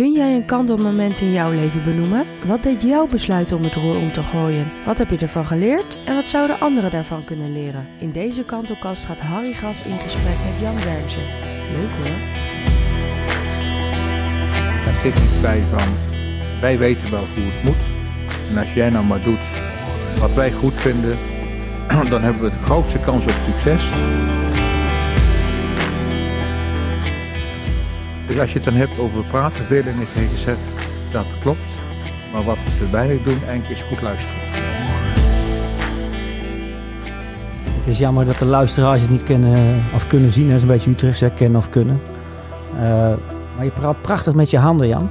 [0.00, 2.26] Kun jij een kantelmoment in jouw leven benoemen?
[2.46, 4.72] Wat deed jou besluiten om het roer om te gooien?
[4.84, 7.88] Wat heb je ervan geleerd en wat zouden anderen daarvan kunnen leren?
[7.98, 11.22] In deze kantelkast gaat Harry Gas in gesprek met Jan Wernsen.
[11.72, 12.18] Leuk hoor.
[14.84, 15.88] Daar zit iets bij van,
[16.60, 17.84] wij weten wel hoe het moet.
[18.50, 19.62] En als jij nou maar doet
[20.18, 21.18] wat wij goed vinden,
[22.10, 23.88] dan hebben we de grootste kans op succes.
[28.30, 30.46] Dus als je het dan hebt over praten veel in het GGZ,
[31.12, 31.70] dat klopt.
[32.32, 34.40] Maar wat we erbij doen, eigenlijk is goed luisteren.
[37.78, 40.46] Het is jammer dat de luisteraars het niet kennen of kunnen zien.
[40.46, 42.00] Dat is een beetje Utrecht, hè, kennen of kunnen.
[42.74, 42.80] Uh,
[43.56, 45.10] maar je praat prachtig met je handen, Jan.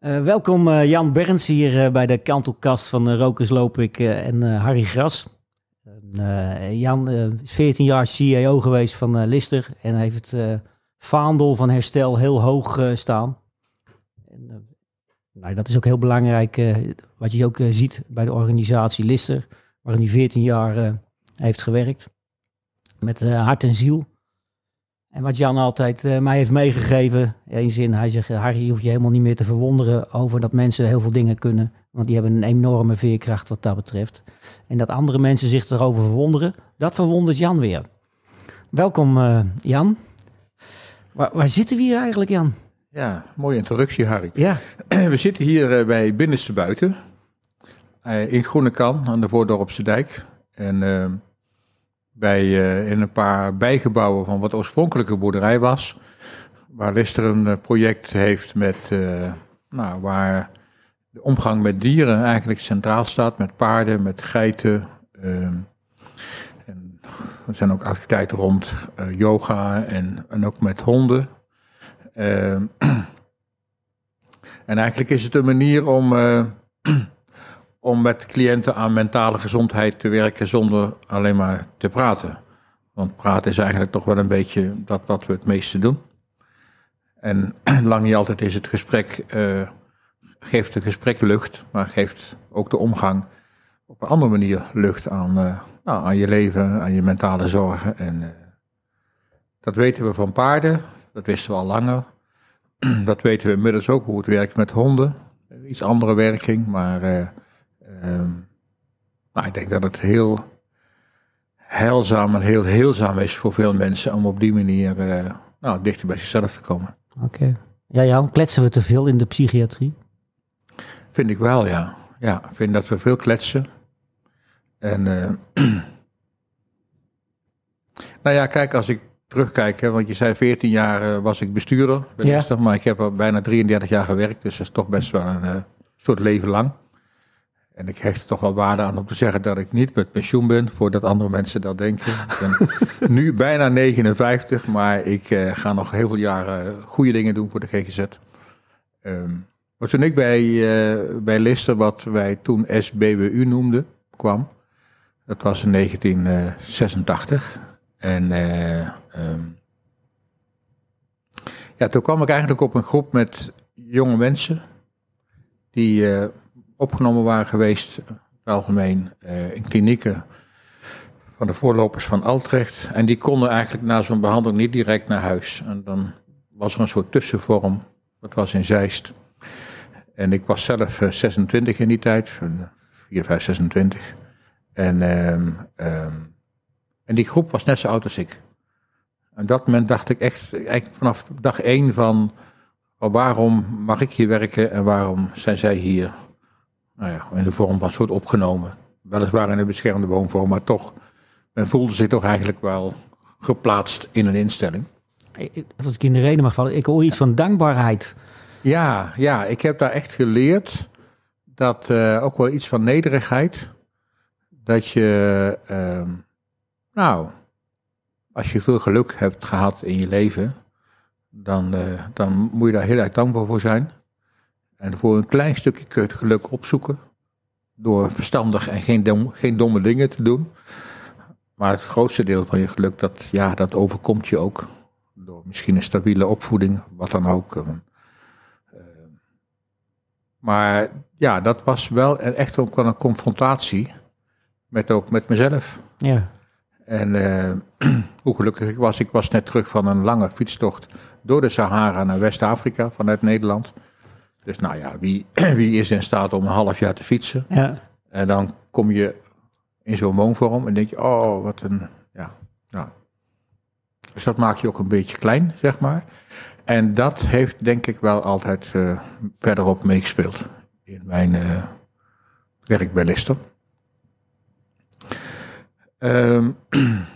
[0.00, 5.26] Uh, welkom Jan Berns hier bij de kantelkast van Rokers Lopik en Harry Gras.
[6.70, 10.60] Jan is 14 jaar CEO geweest van Lister en heeft het
[10.98, 13.38] vaandel van herstel heel hoog staan.
[14.28, 14.68] En,
[15.32, 16.76] nou, dat is ook heel belangrijk,
[17.18, 19.46] wat je ook ziet bij de organisatie Lister,
[19.80, 21.00] waarin hij 14 jaar
[21.36, 22.10] heeft gewerkt.
[22.98, 24.06] Met hart en ziel.
[25.10, 28.88] En wat Jan altijd mij heeft meegegeven, één zin, hij zegt, Harry, je hoeft je
[28.88, 31.72] helemaal niet meer te verwonderen over dat mensen heel veel dingen kunnen.
[31.94, 34.22] Want die hebben een enorme veerkracht wat dat betreft.
[34.66, 37.82] En dat andere mensen zich erover verwonderen, dat verwondert Jan weer.
[38.70, 39.96] Welkom uh, Jan.
[41.12, 42.54] Waar, waar, zitten we hier eigenlijk Jan?
[42.90, 44.30] Ja, mooie introductie Harry.
[44.34, 44.58] Ja.
[45.12, 46.96] We zitten hier uh, bij Binnenste Buiten.
[48.06, 50.24] Uh, in Groenekan aan de Voordorpse Dijk.
[50.54, 51.22] En
[52.12, 52.50] bij,
[52.86, 55.98] in een paar bijgebouwen van wat oorspronkelijke boerderij was.
[56.68, 58.90] Waar Lister een project heeft met,
[59.70, 60.50] nou, waar
[61.14, 64.88] de omgang met dieren eigenlijk centraal staat, met paarden, met geiten.
[65.24, 65.46] Uh,
[66.66, 67.00] en
[67.46, 71.28] er zijn ook activiteiten rond uh, yoga en, en ook met honden.
[72.14, 72.52] Uh,
[74.66, 76.44] en eigenlijk is het een manier om, uh,
[77.80, 82.38] om met cliënten aan mentale gezondheid te werken zonder alleen maar te praten.
[82.92, 85.98] Want praten is eigenlijk toch wel een beetje dat wat we het meeste doen.
[87.20, 89.24] En lang niet altijd is het gesprek
[90.44, 93.24] geeft het gesprek lucht, maar geeft ook de omgang
[93.86, 97.98] op een andere manier lucht aan, uh, nou, aan je leven, aan je mentale zorgen.
[97.98, 98.26] En uh,
[99.60, 100.80] dat weten we van paarden,
[101.12, 102.04] dat wisten we al langer.
[103.04, 105.14] dat weten we inmiddels ook hoe het werkt met honden.
[105.68, 107.26] Iets andere werking, maar uh,
[109.32, 110.44] nou, ik denk dat het heel
[111.56, 114.94] heilzaam en heel heelzaam is voor veel mensen om op die manier
[115.60, 116.96] nou, dichter bij zichzelf te komen.
[117.20, 117.56] Oké.
[117.86, 119.94] Ja, Jan, kletsen we te veel in de psychiatrie?
[121.14, 121.96] Vind ik wel, ja.
[122.18, 123.66] Ja, ik vind dat we veel kletsen.
[124.78, 125.28] En, uh,
[128.22, 131.52] nou ja, kijk, als ik terugkijk, hè, want je zei 14 jaar uh, was ik
[131.52, 132.56] bestuurder, ja.
[132.58, 135.44] maar ik heb al bijna 33 jaar gewerkt, dus dat is toch best wel een
[135.44, 135.56] uh,
[135.96, 136.70] soort leven lang.
[137.74, 140.12] En ik hecht er toch wel waarde aan om te zeggen dat ik niet met
[140.12, 142.12] pensioen ben, voordat andere mensen dat denken.
[142.12, 142.68] Ik ben
[143.14, 147.66] nu bijna 59, maar ik ga nog heel veel jaren goede dingen doen voor de
[147.66, 148.04] GGZ.
[149.02, 149.46] Um,
[149.76, 153.86] maar toen ik bij, uh, bij Lister, wat wij toen SBWU noemden,
[154.16, 154.48] kwam,
[155.26, 157.60] dat was in 1986.
[157.96, 158.88] En uh,
[159.30, 159.58] um,
[161.76, 164.62] ja, toen kwam ik eigenlijk op een groep met jonge mensen
[165.70, 166.28] die
[166.76, 167.98] opgenomen waren geweest,
[168.44, 169.12] algemeen,
[169.54, 170.24] in klinieken
[171.36, 172.90] van de voorlopers van Altrecht.
[172.92, 175.62] En die konden eigenlijk na zo'n behandeling niet direct naar huis.
[175.66, 176.12] En dan
[176.48, 177.82] was er een soort tussenvorm,
[178.20, 179.12] dat was in Zeist.
[180.14, 182.30] En ik was zelf 26 in die tijd,
[183.08, 184.14] 4, 5, 26.
[184.72, 185.02] En,
[185.32, 186.34] um, um,
[187.04, 188.40] en die groep was net zo oud als ik.
[189.34, 192.32] En dat moment dacht ik echt, eigenlijk vanaf dag één van,
[192.98, 196.14] oh, waarom mag ik hier werken en waarom zijn zij hier?
[196.96, 198.74] Nou ja, in de vorm van soort opgenomen.
[199.02, 200.92] Weliswaar in een beschermde woonvorm, maar toch,
[201.52, 202.94] men voelde zich toch eigenlijk wel
[203.40, 204.84] geplaatst in een instelling.
[205.84, 208.14] Als ik in de reden mag vallen, ik hoor iets van dankbaarheid.
[208.64, 210.88] Ja, ja, ik heb daar echt geleerd
[211.44, 213.70] dat uh, ook wel iets van nederigheid.
[214.48, 216.02] Dat je, uh,
[216.92, 217.28] nou,
[218.32, 220.54] als je veel geluk hebt gehad in je leven,
[221.30, 223.90] dan, uh, dan moet je daar heel erg dankbaar voor zijn.
[224.76, 226.98] En voor een klein stukje kun je het geluk opzoeken.
[227.74, 230.50] Door verstandig en geen, dom, geen domme dingen te doen.
[231.54, 234.68] Maar het grootste deel van je geluk, dat, ja, dat overkomt je ook.
[235.14, 237.64] Door misschien een stabiele opvoeding, wat dan ook.
[240.44, 243.92] Maar ja, dat was wel echt ook wel een confrontatie
[244.68, 245.78] met, ook met mezelf.
[245.98, 246.30] Ja.
[246.84, 247.52] En eh,
[248.22, 250.86] hoe gelukkig ik was, ik was net terug van een lange fietstocht
[251.22, 253.72] door de Sahara naar West-Afrika vanuit Nederland.
[254.42, 255.26] Dus nou ja, wie,
[255.60, 257.46] wie is in staat om een half jaar te fietsen?
[257.48, 257.78] Ja.
[258.10, 259.14] En dan kom je
[259.82, 262.34] in zo'n woonvorm en denk je, oh, wat een, ja,
[262.68, 262.92] ja.
[264.12, 266.04] Dus dat maak je ook een beetje klein, zeg maar.
[266.64, 269.00] En dat heeft denk ik wel altijd uh,
[269.38, 270.44] verderop meegespeeld
[270.82, 271.64] in mijn uh,
[272.64, 273.36] werk bij Lister.
[275.98, 276.56] Um,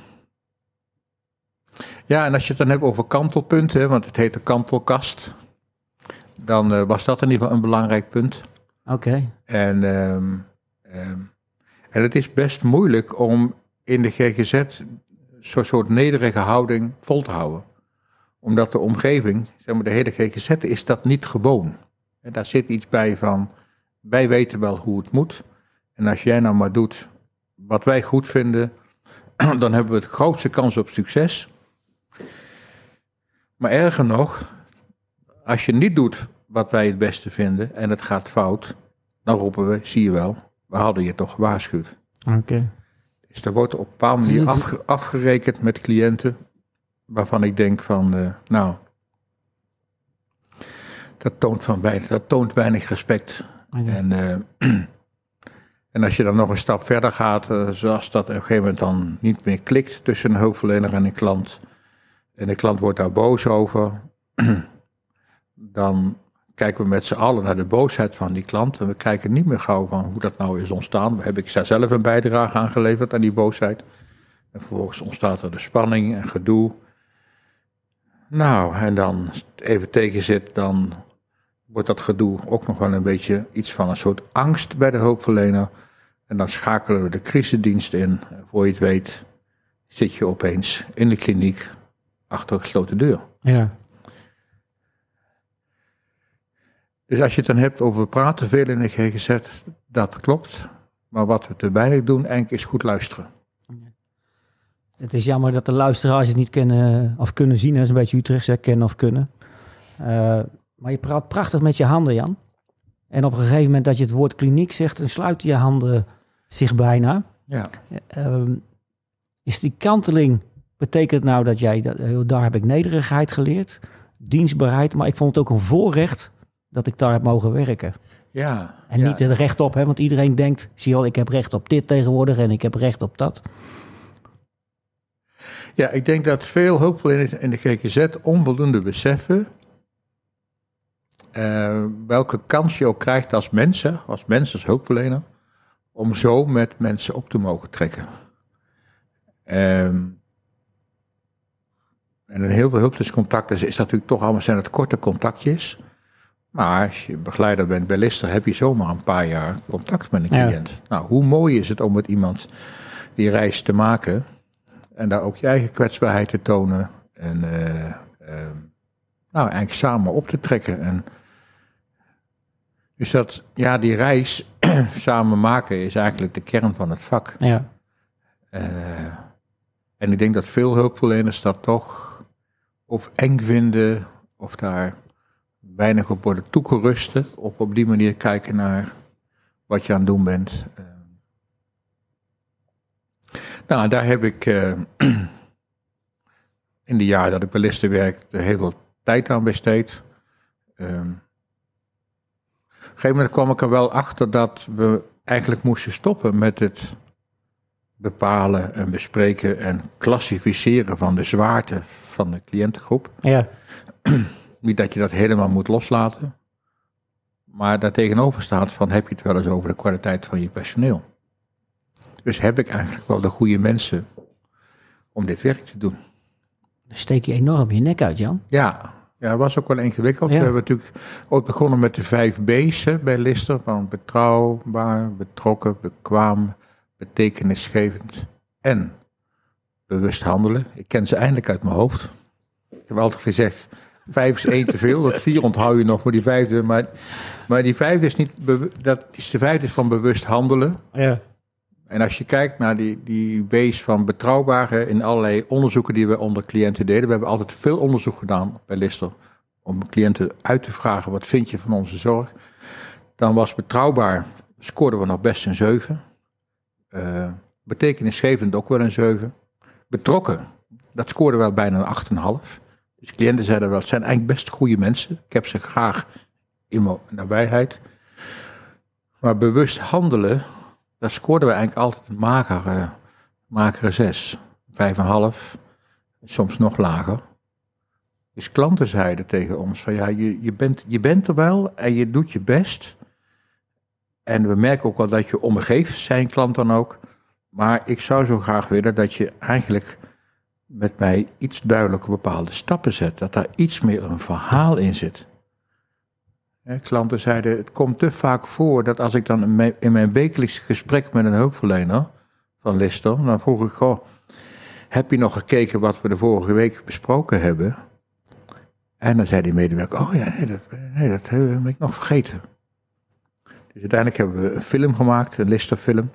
[2.07, 5.35] ja, en als je het dan hebt over kantelpunten, want het heet de kantelkast,
[6.35, 8.41] dan uh, was dat in ieder geval een belangrijk punt.
[8.85, 8.95] Oké.
[8.95, 9.31] Okay.
[9.45, 10.47] En, um,
[10.95, 11.31] um,
[11.91, 13.55] en het is best moeilijk om
[13.85, 14.63] in de GGZ
[15.41, 17.63] zo'n soort nederige houding vol te houden.
[18.39, 21.77] Omdat de omgeving, zeg maar de hele GGZ, is dat niet gewoon.
[22.21, 23.51] En daar zit iets bij van,
[24.01, 25.43] wij weten wel hoe het moet.
[25.95, 27.09] En als jij nou maar doet
[27.55, 28.73] wat wij goed vinden,
[29.59, 31.49] dan hebben we de grootste kans op succes.
[33.57, 34.55] Maar erger nog,
[35.45, 38.75] als je niet doet wat wij het beste vinden en het gaat fout,
[39.23, 40.37] dan roepen we, zie je wel,
[40.67, 41.97] we hadden je toch gewaarschuwd.
[42.27, 42.71] Oké.
[43.29, 46.37] Dus er wordt op een bepaalde manier afge afgerekend met cliënten
[47.09, 48.75] waarvan ik denk van, uh, nou,
[51.17, 53.45] dat toont, van weinig, dat toont weinig respect.
[53.71, 53.95] Okay.
[53.95, 54.33] En, uh,
[55.93, 58.57] en als je dan nog een stap verder gaat, uh, zoals dat op een gegeven
[58.57, 61.61] moment dan niet meer klikt tussen een hulpverlener en een klant,
[62.35, 64.01] en de klant wordt daar boos over,
[65.55, 66.17] dan
[66.55, 68.81] kijken we met z'n allen naar de boosheid van die klant.
[68.81, 71.21] En we kijken niet meer gauw van hoe dat nou is ontstaan.
[71.23, 73.85] Hebben ik daar zelf een bijdrage aan geleverd aan die boosheid.
[74.53, 76.73] En vervolgens ontstaat er de spanning en gedoe.
[78.29, 80.93] Nou, en dan even tegen zit, dan
[81.65, 84.97] wordt dat gedoe ook nog wel een beetje iets van een soort angst bij de
[84.97, 85.69] hulpverlener.
[86.27, 88.21] En dan schakelen we de crisisdienst in.
[88.31, 89.25] En voor je het weet
[89.87, 91.71] zit je opeens in de kliniek
[92.27, 93.21] achter een gesloten deur.
[93.41, 93.77] Ja.
[97.07, 99.39] Dus als je het dan hebt over praten veel in de GGZ,
[99.87, 100.69] dat klopt.
[101.09, 103.31] Maar wat we te weinig doen, eigenlijk is goed luisteren.
[104.99, 107.75] Het is jammer dat de luisteraars het niet kennen of kunnen zien.
[107.75, 109.31] Dat is een beetje Utrecht, kennen of kunnen.
[110.01, 110.07] Uh,
[110.75, 112.37] maar je praat prachtig met je handen, Jan.
[113.09, 116.07] En op een gegeven moment dat je het woord kliniek zegt, dan sluiten je handen
[116.49, 117.23] zich bijna.
[117.45, 117.71] Ja.
[118.17, 118.43] Uh,
[119.43, 120.41] is die kanteling,
[120.77, 123.81] betekent nou dat jij, dat, daar heb ik nederigheid geleerd,
[124.17, 126.31] dienstbaarheid, maar ik vond het ook een voorrecht
[126.69, 127.95] dat ik daar heb mogen werken.
[128.31, 128.75] Ja.
[128.89, 129.09] En ja.
[129.09, 131.69] niet het recht op, hè, want iedereen denkt, zie je wel, ik heb recht op
[131.69, 133.43] dit tegenwoordig en ik heb recht op dat.
[135.75, 139.47] Ja, ik denk dat veel hulpverleners in de GGZ onvoldoende beseffen
[141.33, 145.23] uh, welke kans je ook krijgt als mensen, als mens, als hulpverlener,
[145.93, 148.07] om zo met mensen op te mogen trekken.
[149.45, 150.21] Um,
[152.27, 155.81] en in heel veel hulpverlenerscontacten is dat natuurlijk toch allemaal zijn het korte contactjes.
[156.51, 160.23] Maar als je begeleider bent bij Lister, heb je zomaar een paar jaar contact met
[160.23, 160.69] een cliënt.
[160.69, 160.75] Ja.
[160.89, 162.49] Nou, hoe mooi is het om met iemand
[163.15, 164.25] die reis te maken
[164.99, 168.51] en daar ook je eigen kwetsbaarheid te tonen en uh, uh,
[169.31, 170.81] nou, eigenlijk samen op te trekken.
[170.81, 171.05] En
[172.97, 174.47] dus dat, ja, die reis
[175.07, 177.37] samen maken is eigenlijk de kern van het vak.
[177.39, 177.69] Ja.
[178.51, 178.61] Uh,
[179.97, 182.23] en ik denk dat veel hulpverleners dat toch
[182.87, 184.07] of eng vinden
[184.37, 184.95] of daar
[185.59, 187.13] weinig op worden toegerust.
[187.35, 188.93] Op op die manier kijken naar
[189.67, 190.65] wat je aan het doen bent.
[190.79, 190.85] Uh,
[193.69, 194.73] nou, daar heb ik uh,
[196.91, 200.03] in de jaren dat ik bij Lister werkte heel veel tijd aan besteed.
[200.77, 201.23] Um,
[202.69, 206.59] op een gegeven moment kwam ik er wel achter dat we eigenlijk moesten stoppen met
[206.59, 206.97] het
[207.97, 213.11] bepalen en bespreken en klassificeren van de zwaarte van de cliëntengroep.
[213.21, 213.49] Ja.
[214.61, 216.37] Niet dat je dat helemaal moet loslaten,
[217.45, 221.03] maar daartegenover staat van heb je het wel eens over de kwaliteit van je personeel.
[222.23, 224.07] Dus heb ik eigenlijk wel de goede mensen
[225.13, 225.97] om dit werk te doen.
[226.87, 228.43] Dan steek je enorm je nek uit, Jan.
[228.47, 230.31] Ja, ja dat was ook wel ingewikkeld.
[230.31, 230.37] Ja.
[230.37, 230.91] We hebben natuurlijk
[231.29, 233.61] ook begonnen met de vijf B's hè, bij Lister.
[233.65, 236.55] Van betrouwbaar, betrokken, bekwaam,
[236.97, 238.25] betekenisgevend
[238.61, 238.93] en
[239.87, 240.67] bewust handelen.
[240.75, 242.09] Ik ken ze eindelijk uit mijn hoofd.
[242.71, 243.69] Ik heb altijd gezegd,
[244.09, 245.03] vijf is één te veel.
[245.03, 246.63] Dat vier onthoud je nog, maar die vijfde...
[246.63, 246.89] Maar,
[247.49, 248.33] maar die vijfde is niet...
[248.81, 250.77] Dat is de vijfde is van bewust handelen.
[250.93, 251.21] Ja.
[251.89, 256.45] En als je kijkt naar die, die van betrouwbare in allerlei onderzoeken die we onder
[256.45, 257.05] cliënten deden.
[257.05, 259.11] We hebben altijd veel onderzoek gedaan bij Lister.
[259.63, 262.33] Om cliënten uit te vragen, wat vind je van onze zorg?
[263.17, 264.27] Dan was betrouwbaar,
[264.59, 266.01] scoorden we nog best een 7.
[266.91, 267.29] Uh,
[267.63, 269.35] betekenisgevend ook wel een 7.
[269.87, 270.47] betrokken.
[270.93, 272.61] Dat scoorde wel bijna een 8,5.
[273.01, 275.21] Dus cliënten zeiden wel, zijn eigenlijk best goede mensen.
[275.27, 276.07] Ik heb ze graag
[276.69, 277.81] in mijn nabijheid.
[279.19, 280.43] Maar bewust handelen,
[280.99, 282.89] daar scoorden we eigenlijk altijd een magere,
[283.47, 284.39] magere 6.
[284.71, 285.59] 5,5,
[286.25, 287.21] soms nog lager.
[288.35, 291.95] Dus klanten zeiden tegen ons van ja, je, je, bent, je bent er wel en
[291.95, 292.97] je doet je best.
[294.23, 296.99] En we merken ook wel dat je omgeeft, zijn klant dan ook.
[297.49, 299.99] Maar ik zou zo graag willen dat je eigenlijk
[300.67, 303.19] met mij iets duidelijker bepaalde stappen zet.
[303.19, 305.27] Dat daar iets meer een verhaal in zit.
[306.83, 311.13] Klanten zeiden, het komt te vaak voor dat als ik dan in mijn, wekelijkse gesprek
[311.13, 312.07] met een hulpverlener
[312.61, 314.05] van Lister, dan vroeg ik, goh,
[314.89, 317.77] heb je nog gekeken wat we de vorige week besproken hebben?
[318.99, 320.61] En dan zei die medewerker, oh ja, nee, dat,
[320.95, 322.41] nee, dat heb ik nog vergeten.
[323.45, 326.11] Dus uiteindelijk hebben we een film gemaakt, een Lister-film.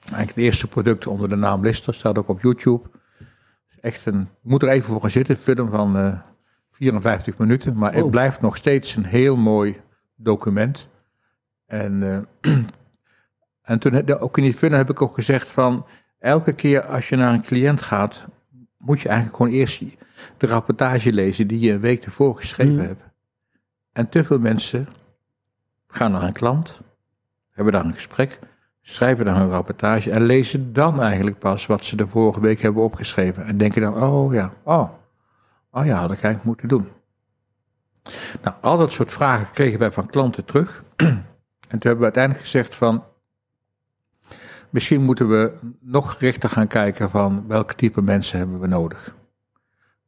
[0.00, 2.88] Eigenlijk het eerste product onder de naam Lister, staat ook op YouTube.
[3.80, 6.18] Echt een, moet er even voor gaan zitten, film van eh,
[6.82, 7.76] 54 minuten.
[7.76, 8.10] Maar het oh.
[8.10, 9.80] blijft nog steeds een heel mooi
[10.16, 10.88] document.
[11.66, 12.54] En, uh,
[13.70, 15.86] en toen, ook in die film heb ik ook gezegd van,
[16.18, 18.26] elke keer als je naar een cliënt gaat,
[18.78, 19.82] moet je eigenlijk gewoon eerst
[20.36, 22.80] de rapportage lezen die je een week ervoor geschreven mm.
[22.80, 23.02] hebt.
[23.92, 24.88] En te veel mensen
[25.86, 26.80] gaan naar een klant,
[27.50, 28.38] hebben daar een gesprek,
[28.82, 32.82] schrijven dan een rapportage en lezen dan eigenlijk pas wat ze de vorige week hebben
[32.82, 33.44] opgeschreven.
[33.44, 34.88] En denken dan, oh ja, oh,
[35.72, 36.88] oh ja, had ik eigenlijk moeten doen.
[38.42, 40.82] Nou, al dat soort vragen kregen wij van klanten terug.
[41.68, 43.04] En toen hebben we uiteindelijk gezegd van,
[44.70, 49.14] misschien moeten we nog gerichter gaan kijken van welke type mensen hebben we nodig.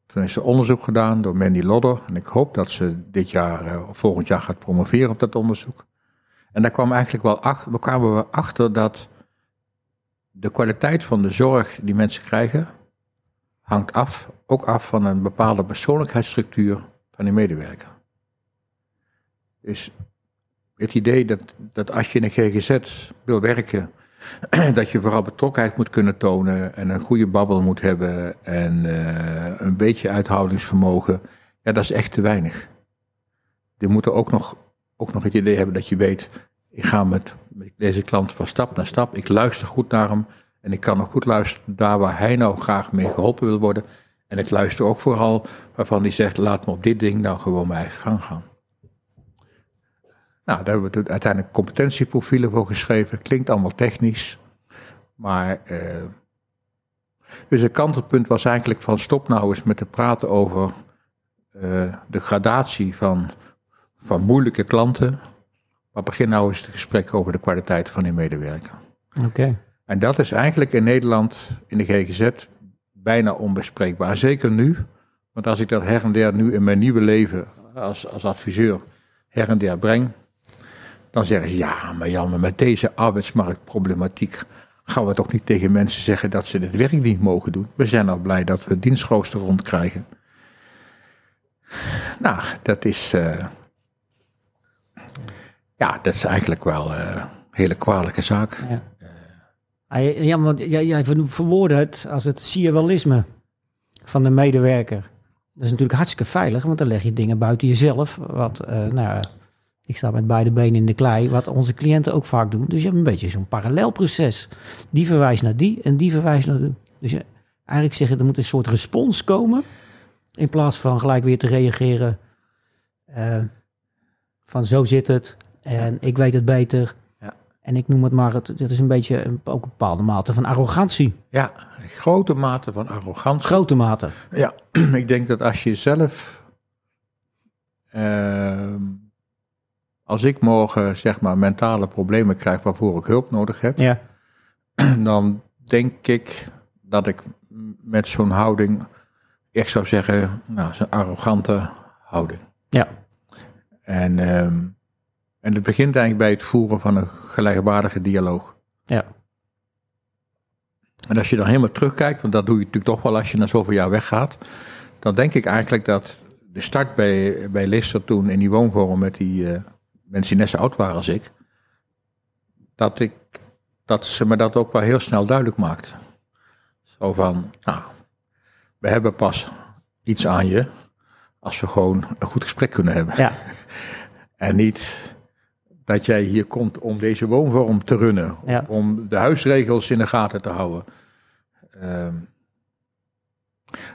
[0.07, 2.03] Toen is er onderzoek gedaan door Mandy Lodder.
[2.07, 5.35] En ik hoop dat ze dit jaar eh, of volgend jaar gaat promoveren op dat
[5.35, 5.87] onderzoek.
[6.53, 9.09] En daar kwam eigenlijk wel achter, we kwamen we achter dat
[10.31, 12.69] de kwaliteit van de zorg die mensen krijgen,
[13.65, 17.89] hangt af, ook af van een bepaalde persoonlijkheidsstructuur van die medewerker.
[19.61, 19.91] Dus
[20.77, 22.79] het idee dat, dat als je in een GGZ
[23.25, 23.91] wil werken,
[24.75, 29.61] dat je vooral betrokkenheid moet kunnen tonen en een goede babbel moet hebben en uh,
[29.61, 31.21] een beetje uithoudingsvermogen,
[31.63, 32.69] ja, dat is echt te weinig.
[33.79, 34.57] Je moet er ook nog,
[34.97, 36.29] ook nog het idee hebben dat je weet,
[36.71, 37.35] ik ga met
[37.77, 40.27] deze klant van stap naar stap, ik luister goed naar hem
[40.65, 43.85] en ik kan nog goed luisteren daar waar hij nou graag mee geholpen wil worden.
[44.27, 47.69] En ik luister ook vooral waarvan hij zegt, laat me op dit ding nou gewoon
[47.69, 48.43] mijn eigen gang gaan.
[50.45, 53.23] Nou, daar hebben we uiteindelijk competentieprofielen voor geschreven.
[53.23, 54.39] Klinkt allemaal technisch.
[55.15, 55.61] Maar.
[55.71, 55.79] Uh,
[57.49, 60.73] dus het kantelpunt was eigenlijk van stop nou eens met te praten over
[61.53, 63.31] uh, de gradatie van,
[63.97, 65.21] van moeilijke klanten.
[65.93, 68.73] Maar begin nou eens het gesprek over de kwaliteit van die medewerker.
[69.25, 69.59] Oké.
[69.85, 72.31] En dat is eigenlijk in Nederland, in de GGZ,
[72.93, 74.17] bijna onbespreekbaar.
[74.17, 74.77] Zeker nu.
[75.33, 78.81] Want als ik dat her en der nu in mijn nieuwe leven als, als adviseur
[79.29, 80.09] her en der breng,
[81.11, 84.41] dan zeggen ze, ja, maar Jan, met deze arbeidsmarktproblematiek
[84.85, 87.67] gaan we toch niet tegen mensen zeggen dat ze dit werk niet mogen doen.
[87.75, 90.07] We zijn al blij dat we dienstrooster rondkrijgen.
[92.19, 93.47] Nou, dat is, uh,
[95.77, 98.59] ja, dat is eigenlijk wel uh, een hele kwalijke zaak.
[98.69, 98.83] Ja.
[99.95, 103.25] Uh, ja, want jij, jij verwoordde het als het sierealisme
[104.05, 105.11] van de medewerker.
[105.53, 108.17] Dat is natuurlijk hartstikke veilig, want dan leg je dingen buiten jezelf.
[108.17, 109.21] Wat, nou
[109.87, 112.65] ik sta met beide benen in de klei, wat onze cliënten ook vaak doen.
[112.69, 114.49] Dus je hebt een beetje zo'n parallelproces.
[114.91, 116.75] Die verwijst naar die en die verwijst naar die.
[116.99, 117.25] Dus je,
[117.65, 119.63] eigenlijk zeggen, er moet een soort respons komen.
[120.35, 122.19] In plaats van gelijk weer te reageren
[123.17, 123.39] uh,
[124.45, 126.95] van zo zit het en ik weet het beter.
[127.65, 130.33] En ik noem het maar, het, het is een beetje een, ook een bepaalde mate
[130.33, 131.15] van arrogantie.
[131.29, 131.53] Ja,
[131.87, 133.47] grote mate van arrogantie.
[133.47, 134.09] Grote mate.
[134.31, 134.55] Ja,
[135.01, 136.43] ik denk dat als je zelf...
[137.95, 138.75] Uh,
[140.03, 144.01] als ik morgen zeg maar mentale problemen krijg waarvoor ik hulp nodig heb, ja.
[144.99, 146.49] dan denk ik
[146.81, 147.23] dat ik
[147.81, 148.85] met zo'n houding
[149.53, 151.71] echt zou zeggen, nou, zo'n arrogante
[152.03, 152.41] houding.
[152.69, 152.89] Ja.
[153.83, 154.74] En, um,
[155.45, 158.57] en het begint eigenlijk bij het voeren van een gelijkwaardige dialoog.
[158.85, 159.05] Ja.
[161.09, 163.37] En als je dan helemaal terugkijkt, want dat doe je natuurlijk toch wel als je
[163.37, 164.39] na zoveel jaar weggaat,
[164.99, 166.19] dan denk ik eigenlijk dat
[166.53, 169.59] de start bij, bij Lister toen in die woonvorm met die, uh,
[170.05, 171.31] mensen die net zo oud waren als ik,
[172.75, 173.13] dat, ik,
[173.85, 175.89] dat ze me dat ook wel heel snel duidelijk maakte.
[176.83, 177.83] Zo van, nou,
[178.79, 179.49] we hebben pas
[180.03, 180.67] iets aan je
[181.39, 183.15] als we gewoon een goed gesprek kunnen hebben.
[183.17, 183.33] Ja.
[184.37, 185.13] en niet
[185.85, 188.37] dat jij hier komt om deze woonvorm te runnen,
[188.67, 190.85] om de huisregels in de gaten te houden.
[191.83, 192.29] Um,